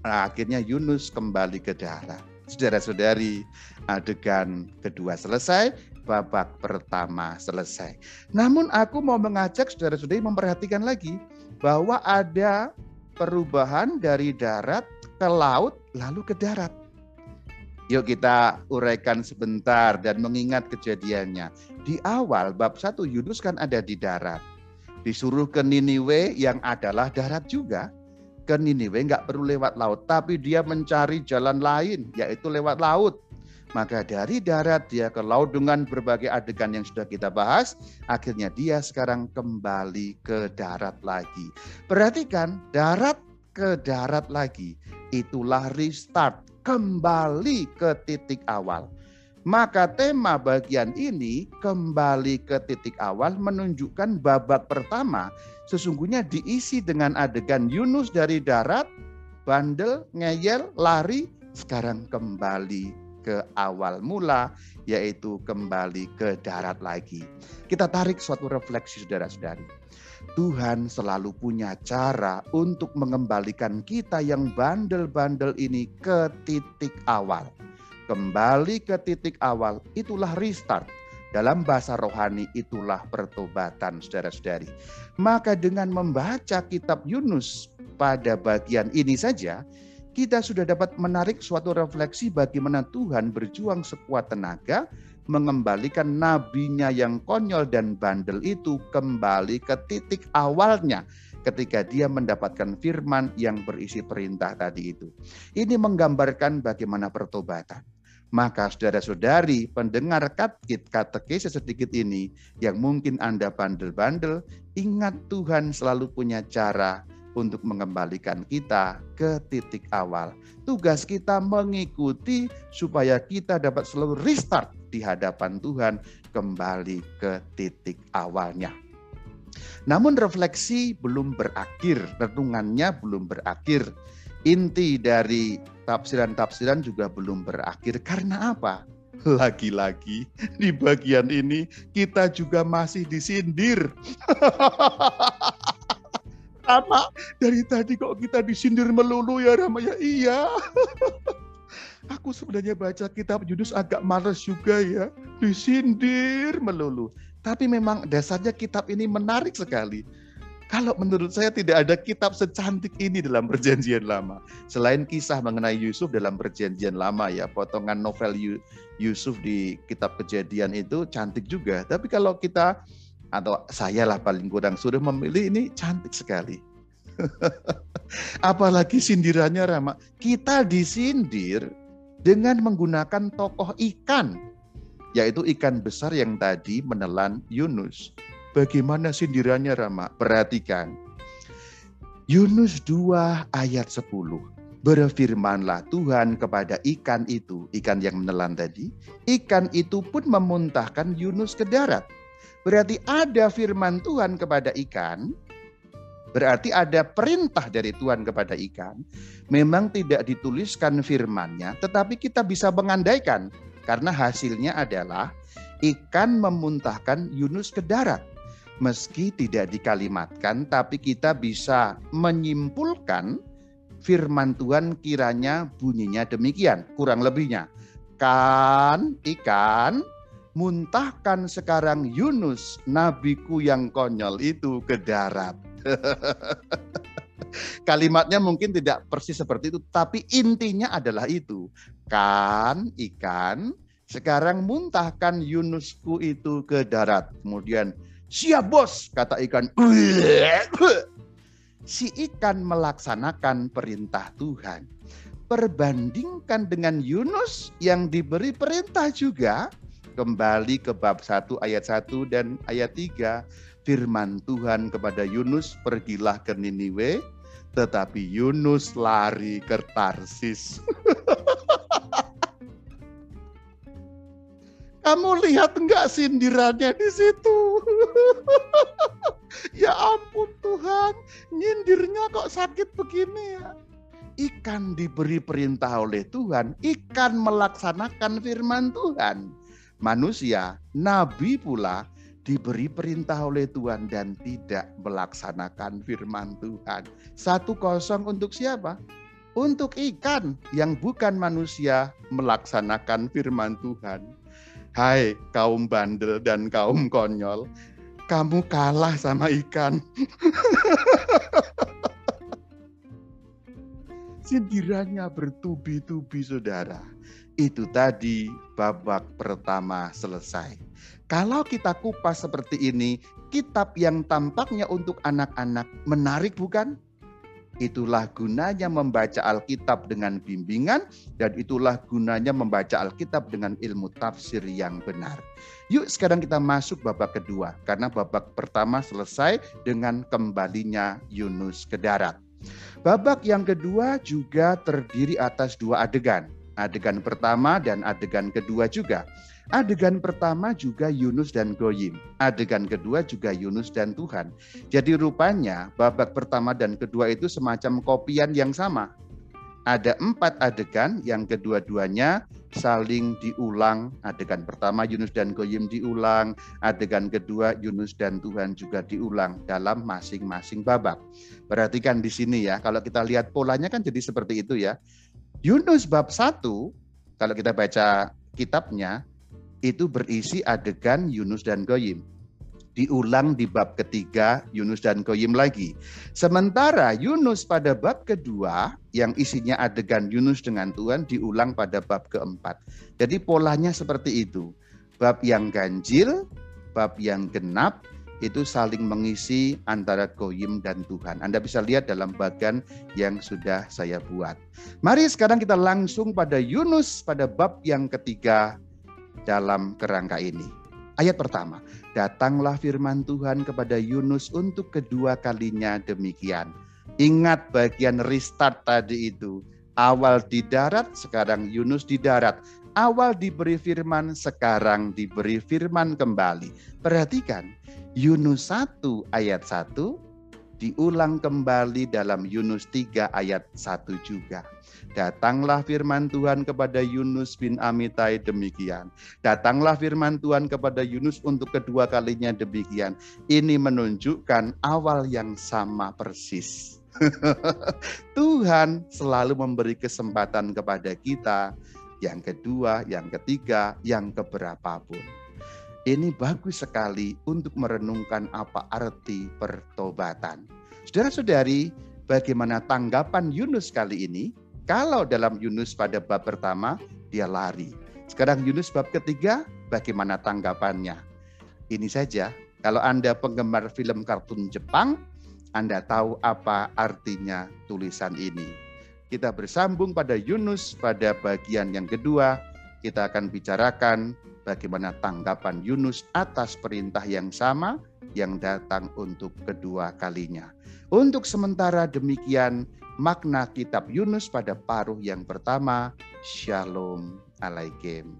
nah, 0.04 0.28
akhirnya 0.28 0.60
Yunus 0.60 1.08
kembali 1.10 1.58
ke 1.58 1.72
darat. 1.74 2.20
Saudara-saudari, 2.50 3.46
adegan 3.86 4.66
kedua 4.82 5.14
selesai, 5.14 5.70
babak 6.04 6.58
pertama 6.58 7.36
selesai. 7.36 7.96
Namun 8.34 8.68
aku 8.72 8.98
mau 9.00 9.16
mengajak 9.20 9.70
saudara-saudari 9.72 10.22
memperhatikan 10.24 10.82
lagi 10.82 11.20
bahwa 11.60 12.00
ada 12.02 12.72
perubahan 13.14 14.00
dari 14.00 14.32
darat 14.32 14.82
ke 15.20 15.28
laut 15.28 15.76
lalu 15.92 16.24
ke 16.24 16.34
darat. 16.34 16.72
Yuk 17.90 18.06
kita 18.06 18.62
uraikan 18.70 19.20
sebentar 19.26 19.98
dan 19.98 20.22
mengingat 20.22 20.70
kejadiannya. 20.70 21.50
Di 21.82 21.98
awal 22.06 22.54
bab 22.54 22.78
1 22.78 23.02
Yunus 23.02 23.42
kan 23.42 23.58
ada 23.58 23.82
di 23.82 23.98
darat. 23.98 24.38
Disuruh 25.02 25.50
ke 25.50 25.58
Niniwe 25.64 26.38
yang 26.38 26.62
adalah 26.62 27.10
darat 27.10 27.50
juga. 27.50 27.90
Ke 28.46 28.54
Niniwe 28.54 29.10
nggak 29.10 29.26
perlu 29.26 29.42
lewat 29.42 29.74
laut, 29.74 30.06
tapi 30.06 30.38
dia 30.38 30.62
mencari 30.62 31.22
jalan 31.26 31.58
lain, 31.58 32.14
yaitu 32.14 32.46
lewat 32.46 32.78
laut 32.78 33.18
maka 33.72 34.02
dari 34.02 34.42
darat 34.42 34.90
dia 34.90 35.06
ke 35.10 35.22
laut 35.22 35.54
dengan 35.54 35.86
berbagai 35.86 36.26
adegan 36.26 36.74
yang 36.74 36.86
sudah 36.86 37.06
kita 37.06 37.30
bahas. 37.30 37.78
Akhirnya 38.10 38.50
dia 38.50 38.82
sekarang 38.82 39.30
kembali 39.30 40.18
ke 40.26 40.50
darat 40.58 40.98
lagi. 41.06 41.46
Perhatikan 41.86 42.58
darat 42.74 43.18
ke 43.54 43.78
darat 43.80 44.26
lagi. 44.30 44.74
Itulah 45.14 45.70
restart. 45.78 46.42
Kembali 46.60 47.64
ke 47.80 47.96
titik 48.04 48.44
awal. 48.44 48.84
Maka 49.48 49.88
tema 49.88 50.36
bagian 50.36 50.92
ini 50.92 51.48
kembali 51.64 52.44
ke 52.44 52.60
titik 52.68 52.92
awal 53.00 53.32
menunjukkan 53.40 54.20
babak 54.20 54.68
pertama 54.68 55.32
sesungguhnya 55.64 56.20
diisi 56.20 56.84
dengan 56.84 57.16
adegan 57.16 57.72
Yunus 57.72 58.12
dari 58.12 58.36
darat, 58.36 58.84
bandel, 59.48 60.04
ngeyel, 60.12 60.68
lari, 60.76 61.32
sekarang 61.56 62.04
kembali 62.12 63.09
ke 63.22 63.44
awal 63.56 64.00
mula, 64.02 64.52
yaitu 64.88 65.38
kembali 65.44 66.10
ke 66.16 66.36
darat 66.40 66.80
lagi. 66.80 67.24
Kita 67.68 67.86
tarik 67.86 68.18
suatu 68.18 68.50
refleksi 68.50 69.04
saudara-saudari. 69.04 69.64
Tuhan 70.36 70.86
selalu 70.86 71.32
punya 71.32 71.74
cara 71.80 72.44
untuk 72.52 72.92
mengembalikan 72.94 73.80
kita 73.82 74.20
yang 74.20 74.52
bandel-bandel 74.52 75.56
ini 75.56 75.88
ke 76.00 76.28
titik 76.44 76.92
awal. 77.08 77.48
Kembali 78.04 78.82
ke 78.82 78.98
titik 79.00 79.38
awal, 79.40 79.78
itulah 79.94 80.34
restart. 80.36 80.86
Dalam 81.30 81.62
bahasa 81.62 81.94
rohani 81.94 82.50
itulah 82.58 83.06
pertobatan 83.06 84.02
saudara-saudari. 84.02 84.66
Maka 85.14 85.54
dengan 85.54 85.86
membaca 85.86 86.58
kitab 86.66 87.06
Yunus 87.06 87.70
pada 87.94 88.34
bagian 88.34 88.90
ini 88.90 89.14
saja, 89.14 89.62
kita 90.10 90.42
sudah 90.42 90.66
dapat 90.66 90.98
menarik 90.98 91.38
suatu 91.38 91.70
refleksi 91.70 92.28
bagaimana 92.28 92.82
Tuhan 92.90 93.30
berjuang 93.30 93.86
sekuat 93.86 94.34
tenaga 94.34 94.90
mengembalikan 95.30 96.18
nabinya 96.18 96.90
yang 96.90 97.22
konyol 97.22 97.70
dan 97.70 97.94
bandel 97.94 98.42
itu 98.42 98.82
kembali 98.90 99.62
ke 99.62 99.78
titik 99.86 100.26
awalnya 100.34 101.06
ketika 101.46 101.86
dia 101.86 102.10
mendapatkan 102.10 102.76
firman 102.82 103.32
yang 103.38 103.62
berisi 103.62 104.02
perintah 104.04 104.52
tadi 104.58 104.92
itu. 104.92 105.08
Ini 105.56 105.78
menggambarkan 105.78 106.60
bagaimana 106.60 107.08
pertobatan. 107.08 107.80
Maka 108.30 108.70
saudara-saudari 108.70 109.66
pendengar 109.74 110.22
katkit 110.38 110.86
katekese 110.86 111.50
sedikit 111.50 111.90
ini 111.90 112.30
yang 112.62 112.78
mungkin 112.78 113.18
Anda 113.18 113.50
bandel-bandel, 113.50 114.46
ingat 114.78 115.18
Tuhan 115.26 115.74
selalu 115.74 116.14
punya 116.14 116.38
cara 116.46 117.02
untuk 117.38 117.62
mengembalikan 117.62 118.42
kita 118.48 118.98
ke 119.14 119.38
titik 119.52 119.86
awal. 119.94 120.34
Tugas 120.66 121.06
kita 121.06 121.38
mengikuti 121.38 122.50
supaya 122.74 123.18
kita 123.22 123.58
dapat 123.58 123.86
selalu 123.86 124.18
restart 124.22 124.74
di 124.90 124.98
hadapan 125.02 125.62
Tuhan 125.62 126.02
kembali 126.34 126.98
ke 127.22 127.38
titik 127.54 127.98
awalnya. 128.14 128.74
Namun 129.88 130.14
refleksi 130.18 130.94
belum 130.98 131.34
berakhir, 131.34 132.02
renungannya 132.20 132.94
belum 133.00 133.26
berakhir. 133.30 133.90
Inti 134.48 134.96
dari 134.96 135.60
tafsiran-tafsiran 135.84 136.80
juga 136.80 137.12
belum 137.12 137.44
berakhir. 137.44 138.00
Karena 138.00 138.56
apa? 138.56 138.88
Lagi-lagi 139.20 140.24
di 140.56 140.72
bagian 140.72 141.28
ini 141.28 141.68
kita 141.92 142.32
juga 142.32 142.64
masih 142.64 143.04
disindir. 143.04 143.92
Rama, 146.70 147.10
dari 147.42 147.66
tadi 147.66 147.98
kok 147.98 148.22
kita 148.22 148.46
disindir 148.46 148.86
melulu 148.94 149.42
ya 149.42 149.58
Rama 149.58 149.82
ya? 149.82 149.98
Iya. 149.98 150.46
Aku 152.14 152.30
sebenarnya 152.30 152.78
baca 152.78 153.10
kitab 153.10 153.42
Yunus 153.42 153.74
agak 153.74 154.06
males 154.06 154.38
juga 154.38 154.78
ya. 154.78 155.10
Disindir 155.42 156.62
melulu. 156.62 157.10
Tapi 157.42 157.66
memang 157.66 158.06
dasarnya 158.06 158.54
kitab 158.54 158.86
ini 158.86 159.10
menarik 159.10 159.58
sekali 159.58 160.06
kalau 160.70 160.94
menurut 160.94 161.34
saya 161.34 161.50
tidak 161.50 161.82
ada 161.82 161.98
kitab 161.98 162.30
secantik 162.30 162.94
ini 163.02 163.18
dalam 163.18 163.50
perjanjian 163.50 164.06
lama. 164.06 164.38
Selain 164.70 165.02
kisah 165.02 165.42
mengenai 165.42 165.74
Yusuf 165.74 166.14
dalam 166.14 166.38
perjanjian 166.38 166.94
lama 166.94 167.26
ya, 167.26 167.50
potongan 167.50 167.98
novel 167.98 168.38
Yusuf 169.02 169.34
di 169.42 169.74
kitab 169.90 170.14
kejadian 170.14 170.70
itu 170.78 171.02
cantik 171.10 171.50
juga. 171.50 171.82
Tapi 171.82 172.06
kalau 172.06 172.38
kita 172.38 172.86
atau 173.30 173.62
saya 173.70 174.06
lah 174.06 174.18
paling 174.18 174.50
kurang 174.50 174.74
sudah 174.74 174.98
memilih 174.98 175.50
ini 175.50 175.70
cantik 175.74 176.14
sekali. 176.14 176.58
Apalagi 178.50 178.98
sindirannya 178.98 179.64
Rama. 179.66 179.92
Kita 180.18 180.66
disindir 180.66 181.70
dengan 182.20 182.60
menggunakan 182.60 183.30
tokoh 183.34 183.74
ikan. 183.78 184.38
Yaitu 185.10 185.42
ikan 185.58 185.82
besar 185.82 186.14
yang 186.14 186.38
tadi 186.38 186.82
menelan 186.86 187.42
Yunus. 187.50 188.14
Bagaimana 188.54 189.10
sindirannya 189.10 189.74
Rama? 189.74 190.10
Perhatikan. 190.14 190.94
Yunus 192.30 192.78
2 192.86 193.50
ayat 193.50 193.90
10. 193.90 194.06
Berfirmanlah 194.80 195.84
Tuhan 195.92 196.40
kepada 196.40 196.80
ikan 196.86 197.28
itu, 197.28 197.68
ikan 197.74 198.00
yang 198.00 198.22
menelan 198.22 198.56
tadi. 198.56 198.88
Ikan 199.28 199.68
itu 199.76 200.00
pun 200.00 200.24
memuntahkan 200.24 201.18
Yunus 201.18 201.52
ke 201.58 201.68
darat. 201.68 202.06
Berarti 202.62 203.00
ada 203.08 203.48
firman 203.48 204.00
Tuhan 204.04 204.36
kepada 204.36 204.70
ikan, 204.76 205.32
Berarti 206.30 206.70
ada 206.70 207.02
perintah 207.02 207.66
dari 207.66 207.90
Tuhan 207.90 208.22
kepada 208.22 208.54
ikan. 208.54 209.02
Memang 209.50 209.90
tidak 209.90 210.22
dituliskan 210.30 211.02
firmannya, 211.02 211.74
tetapi 211.82 212.14
kita 212.14 212.46
bisa 212.46 212.70
mengandaikan. 212.70 213.50
Karena 213.82 214.14
hasilnya 214.14 214.78
adalah 214.78 215.34
ikan 215.82 216.38
memuntahkan 216.38 217.34
Yunus 217.34 217.74
ke 217.74 217.82
darat 217.82 218.22
meski 218.80 219.30
tidak 219.30 219.70
dikalimatkan, 219.70 220.66
tapi 220.66 220.96
kita 220.96 221.36
bisa 221.36 222.00
menyimpulkan 222.10 223.38
firman 224.00 224.56
Tuhan 224.56 224.96
kiranya 225.04 225.68
bunyinya 225.76 226.24
demikian, 226.24 226.88
kurang 226.96 227.20
lebihnya. 227.20 227.68
Kan 228.16 229.20
ikan 229.24 230.00
muntahkan 230.60 231.48
sekarang 231.48 232.12
Yunus, 232.12 232.76
nabiku 232.84 233.64
yang 233.64 233.88
konyol 233.88 234.36
itu 234.44 234.84
ke 234.84 235.00
darat. 235.00 235.56
Kalimatnya 237.88 238.36
mungkin 238.36 238.76
tidak 238.76 239.08
persis 239.08 239.40
seperti 239.40 239.72
itu, 239.72 239.80
tapi 239.88 240.28
intinya 240.36 240.92
adalah 240.92 241.24
itu. 241.24 241.72
Kan 242.12 242.92
ikan 243.00 243.72
sekarang 244.04 244.68
muntahkan 244.68 245.40
Yunusku 245.40 246.20
itu 246.20 246.60
ke 246.68 246.84
darat. 246.84 247.32
Kemudian 247.40 247.96
Siap 248.30 248.70
bos, 248.70 249.10
kata 249.10 249.42
ikan. 249.50 249.66
Si 251.80 252.06
ikan 252.30 252.62
melaksanakan 252.62 253.74
perintah 253.74 254.30
Tuhan. 254.38 254.86
Perbandingkan 255.50 256.70
dengan 256.70 257.02
Yunus 257.02 257.74
yang 257.82 258.06
diberi 258.06 258.54
perintah 258.54 259.10
juga. 259.10 259.66
Kembali 260.20 260.76
ke 260.76 260.92
bab 260.92 261.24
1 261.24 261.48
ayat 261.64 261.88
1 261.88 262.28
dan 262.28 262.60
ayat 262.68 262.92
3. 262.92 263.40
Firman 263.88 264.36
Tuhan 264.44 264.92
kepada 264.92 265.24
Yunus, 265.24 265.80
pergilah 265.80 266.36
ke 266.44 266.52
Niniwe. 266.52 267.24
Tetapi 267.72 268.20
Yunus 268.28 268.92
lari 269.00 269.64
ke 269.64 269.80
Tarsis. 269.96 270.84
Kamu 275.08 275.40
lihat 275.40 275.80
enggak 275.80 276.12
sindirannya 276.12 276.92
di 277.00 277.08
situ? 277.08 277.80
ya 279.88 279.96
ampun 279.96 280.52
Tuhan, 280.60 281.16
nyindirnya 281.48 282.28
kok 282.28 282.52
sakit 282.52 282.92
begini 282.92 283.56
ya. 283.56 283.72
Ikan 284.36 284.92
diberi 285.00 285.40
perintah 285.40 286.04
oleh 286.04 286.28
Tuhan, 286.28 286.76
ikan 286.84 287.40
melaksanakan 287.40 288.44
firman 288.44 288.92
Tuhan. 288.92 289.59
Manusia, 290.00 290.80
nabi 290.96 291.60
pula 291.60 292.08
diberi 292.40 292.88
perintah 292.88 293.36
oleh 293.44 293.68
Tuhan 293.68 294.08
dan 294.08 294.32
tidak 294.40 294.88
melaksanakan 295.04 296.00
firman 296.08 296.56
Tuhan. 296.64 297.04
Satu 297.36 297.76
kosong 297.76 298.24
untuk 298.24 298.56
siapa? 298.56 298.96
Untuk 299.52 300.00
ikan 300.00 300.56
yang 300.72 300.96
bukan 300.96 301.36
manusia 301.36 302.16
melaksanakan 302.32 303.28
firman 303.28 303.76
Tuhan. 303.84 304.24
Hai 304.96 305.36
kaum 305.52 305.84
bandel 305.84 306.40
dan 306.40 306.72
kaum 306.72 307.12
konyol, 307.12 307.68
kamu 308.24 308.64
kalah 308.72 309.12
sama 309.20 309.52
ikan. 309.52 310.00
Sindirannya 314.48 315.28
bertubi-tubi 315.30 316.40
saudara. 316.40 317.04
Itu 317.60 317.84
tadi 317.92 318.48
babak 318.72 319.36
pertama 319.36 320.08
selesai. 320.16 320.80
Kalau 321.28 321.60
kita 321.60 321.92
kupas 321.92 322.40
seperti 322.40 322.80
ini, 322.80 323.20
kitab 323.52 323.92
yang 324.00 324.24
tampaknya 324.24 324.88
untuk 324.88 325.20
anak-anak 325.28 325.84
menarik 326.08 326.56
bukan? 326.56 326.96
Itulah 327.76 328.32
gunanya 328.32 328.88
membaca 328.88 329.44
Alkitab 329.44 330.08
dengan 330.08 330.40
bimbingan 330.40 331.04
dan 331.36 331.52
itulah 331.52 332.00
gunanya 332.08 332.48
membaca 332.56 332.96
Alkitab 332.96 333.52
dengan 333.52 333.76
ilmu 333.84 334.08
tafsir 334.16 334.64
yang 334.64 335.04
benar. 335.04 335.36
Yuk 335.92 336.08
sekarang 336.08 336.40
kita 336.40 336.56
masuk 336.56 337.04
babak 337.04 337.36
kedua 337.36 337.76
karena 337.84 338.08
babak 338.08 338.56
pertama 338.56 339.04
selesai 339.04 339.60
dengan 339.84 340.24
kembalinya 340.32 341.20
Yunus 341.28 341.84
ke 341.84 342.00
darat. 342.00 342.40
Babak 343.04 343.44
yang 343.44 343.68
kedua 343.68 344.16
juga 344.24 344.80
terdiri 344.80 345.36
atas 345.36 345.76
dua 345.76 346.08
adegan. 346.08 346.59
Adegan 346.78 347.22
pertama 347.24 347.78
dan 347.82 348.06
adegan 348.06 348.52
kedua 348.54 348.86
juga. 348.86 349.26
Adegan 349.70 350.18
pertama 350.18 350.74
juga 350.74 351.06
Yunus 351.06 351.54
dan 351.54 351.78
Goyim. 351.78 352.18
Adegan 352.42 352.90
kedua 352.90 353.22
juga 353.22 353.54
Yunus 353.54 353.94
dan 353.94 354.18
Tuhan. 354.18 354.50
Jadi 354.90 355.14
rupanya 355.14 355.94
babak 355.94 356.34
pertama 356.34 356.74
dan 356.74 356.98
kedua 356.98 357.30
itu 357.30 357.46
semacam 357.46 358.02
kopian 358.02 358.50
yang 358.50 358.74
sama. 358.74 359.14
Ada 359.88 360.12
empat 360.20 360.60
adegan 360.60 361.24
yang 361.24 361.48
kedua-duanya 361.48 362.44
saling 362.76 363.32
diulang. 363.40 364.12
Adegan 364.26 364.66
pertama 364.68 365.08
Yunus 365.08 365.32
dan 365.32 365.56
Goyim 365.56 365.88
diulang. 365.88 366.52
Adegan 366.84 367.32
kedua 367.32 367.72
Yunus 367.80 368.12
dan 368.12 368.44
Tuhan 368.44 368.76
juga 368.76 369.00
diulang 369.00 369.64
dalam 369.64 370.04
masing-masing 370.04 370.84
babak. 370.84 371.16
Perhatikan 371.64 372.20
di 372.20 372.28
sini 372.28 372.68
ya, 372.68 372.82
kalau 372.82 373.00
kita 373.00 373.24
lihat 373.24 373.56
polanya 373.56 373.88
kan 373.88 374.04
jadi 374.04 374.20
seperti 374.20 374.60
itu 374.60 374.76
ya. 374.76 375.00
Yunus 375.60 376.08
bab 376.08 376.32
1, 376.32 376.64
kalau 377.36 377.52
kita 377.52 377.76
baca 377.76 378.32
kitabnya, 378.56 379.28
itu 379.84 380.08
berisi 380.08 380.64
adegan 380.64 381.28
Yunus 381.28 381.60
dan 381.60 381.84
Goyim. 381.84 382.24
Diulang 382.96 383.52
di 383.52 383.68
bab 383.68 383.92
ketiga 383.92 384.64
Yunus 384.72 385.04
dan 385.04 385.20
Goyim 385.20 385.52
lagi. 385.52 385.92
Sementara 386.32 387.12
Yunus 387.12 387.68
pada 387.68 387.92
bab 387.92 388.24
kedua 388.24 388.96
yang 389.12 389.36
isinya 389.36 389.76
adegan 389.76 390.32
Yunus 390.32 390.64
dengan 390.64 390.96
Tuhan 390.96 391.28
diulang 391.28 391.76
pada 391.76 392.00
bab 392.00 392.32
keempat. 392.32 392.80
Jadi 393.20 393.36
polanya 393.36 393.92
seperti 393.92 394.48
itu. 394.48 394.72
Bab 395.20 395.44
yang 395.44 395.68
ganjil, 395.68 396.48
bab 396.96 397.20
yang 397.20 397.52
genap, 397.52 398.00
itu 398.40 398.64
saling 398.64 399.04
mengisi 399.04 399.76
antara 399.84 400.28
Goyim 400.28 400.80
dan 400.80 401.04
Tuhan. 401.06 401.40
Anda 401.44 401.60
bisa 401.60 401.84
lihat 401.84 402.08
dalam 402.08 402.32
bagian 402.36 402.80
yang 403.14 403.40
sudah 403.40 403.84
saya 403.92 404.20
buat. 404.32 404.56
Mari 405.04 405.28
sekarang 405.28 405.60
kita 405.60 405.76
langsung 405.76 406.32
pada 406.32 406.56
Yunus 406.56 407.20
pada 407.20 407.44
bab 407.44 407.80
yang 407.84 408.08
ketiga 408.08 408.80
dalam 409.44 409.96
kerangka 410.00 410.40
ini. 410.40 410.64
Ayat 411.20 411.36
pertama, 411.36 411.84
datanglah 412.16 412.80
firman 412.80 413.20
Tuhan 413.28 413.60
kepada 413.60 414.00
Yunus 414.00 414.48
untuk 414.56 414.88
kedua 414.88 415.36
kalinya 415.36 416.00
demikian. 416.00 416.72
Ingat 417.20 417.68
bagian 417.76 418.24
restart 418.24 418.88
tadi 418.88 419.28
itu. 419.28 419.60
Awal 420.00 420.40
di 420.48 420.64
darat, 420.64 421.12
sekarang 421.12 421.68
Yunus 421.68 422.08
di 422.08 422.16
darat. 422.16 422.56
Awal 422.98 423.38
diberi 423.38 423.78
firman, 423.78 424.34
sekarang 424.34 425.14
diberi 425.14 425.62
firman 425.62 426.18
kembali. 426.18 426.98
Perhatikan, 426.98 427.70
Yunus 428.18 428.66
1 428.66 429.30
ayat 429.30 429.62
1 429.62 429.94
diulang 430.82 431.38
kembali 431.38 432.10
dalam 432.10 432.42
Yunus 432.42 432.90
3 432.90 433.30
ayat 433.30 433.62
1 433.78 434.10
juga. 434.26 434.66
Datanglah 435.14 435.86
firman 435.86 436.26
Tuhan 436.26 436.66
kepada 436.66 436.98
Yunus 436.98 437.54
bin 437.54 437.78
Amitai 437.78 438.42
demikian. 438.42 439.06
Datanglah 439.38 439.94
firman 439.94 440.42
Tuhan 440.42 440.66
kepada 440.66 441.06
Yunus 441.06 441.38
untuk 441.46 441.70
kedua 441.70 442.10
kalinya 442.10 442.50
demikian. 442.50 443.14
Ini 443.46 443.78
menunjukkan 443.78 444.82
awal 444.82 445.30
yang 445.30 445.54
sama 445.54 446.10
persis. 446.10 446.98
Tuhan 448.38 449.06
selalu 449.14 449.54
memberi 449.58 449.94
kesempatan 449.94 450.74
kepada 450.74 451.14
kita 451.14 451.74
yang 452.20 452.44
kedua, 452.44 453.04
yang 453.08 453.32
ketiga, 453.32 453.96
yang 454.04 454.32
keberapapun. 454.32 455.20
Ini 456.08 456.32
bagus 456.32 456.80
sekali 456.80 457.36
untuk 457.44 457.76
merenungkan 457.76 458.48
apa 458.56 458.88
arti 458.88 459.52
pertobatan. 459.60 460.64
Saudara-saudari, 461.04 461.92
bagaimana 462.24 462.80
tanggapan 462.80 463.52
Yunus 463.52 463.92
kali 463.92 464.24
ini? 464.24 464.44
Kalau 464.88 465.28
dalam 465.28 465.60
Yunus 465.60 465.92
pada 465.92 466.16
bab 466.16 466.48
pertama, 466.48 466.96
dia 467.28 467.44
lari. 467.44 467.92
Sekarang 468.32 468.64
Yunus 468.64 468.88
bab 468.88 469.12
ketiga, 469.12 469.64
bagaimana 469.92 470.40
tanggapannya? 470.40 471.20
Ini 471.92 472.08
saja, 472.08 472.48
kalau 472.80 473.04
Anda 473.04 473.36
penggemar 473.36 473.92
film 473.92 474.24
kartun 474.24 474.72
Jepang, 474.72 475.20
Anda 475.76 476.00
tahu 476.00 476.40
apa 476.40 476.88
artinya 476.96 477.68
tulisan 477.84 478.32
ini. 478.40 478.89
Kita 479.30 479.54
bersambung 479.54 480.10
pada 480.10 480.34
Yunus 480.34 480.98
pada 480.98 481.30
bagian 481.38 481.94
yang 481.94 482.10
kedua, 482.10 482.58
kita 482.98 483.30
akan 483.30 483.46
bicarakan 483.46 484.34
bagaimana 484.66 485.14
tanggapan 485.22 485.78
Yunus 485.86 486.26
atas 486.34 486.74
perintah 486.74 487.22
yang 487.22 487.54
sama 487.54 488.02
yang 488.34 488.58
datang 488.58 489.06
untuk 489.14 489.54
kedua 489.62 490.18
kalinya. 490.18 490.74
Untuk 491.14 491.46
sementara 491.46 492.10
demikian 492.10 492.90
makna 493.22 493.70
kitab 493.70 494.10
Yunus 494.10 494.50
pada 494.50 494.74
paruh 494.74 495.22
yang 495.22 495.46
pertama. 495.46 496.10
Shalom 496.42 497.38
alaikum. 497.62 498.34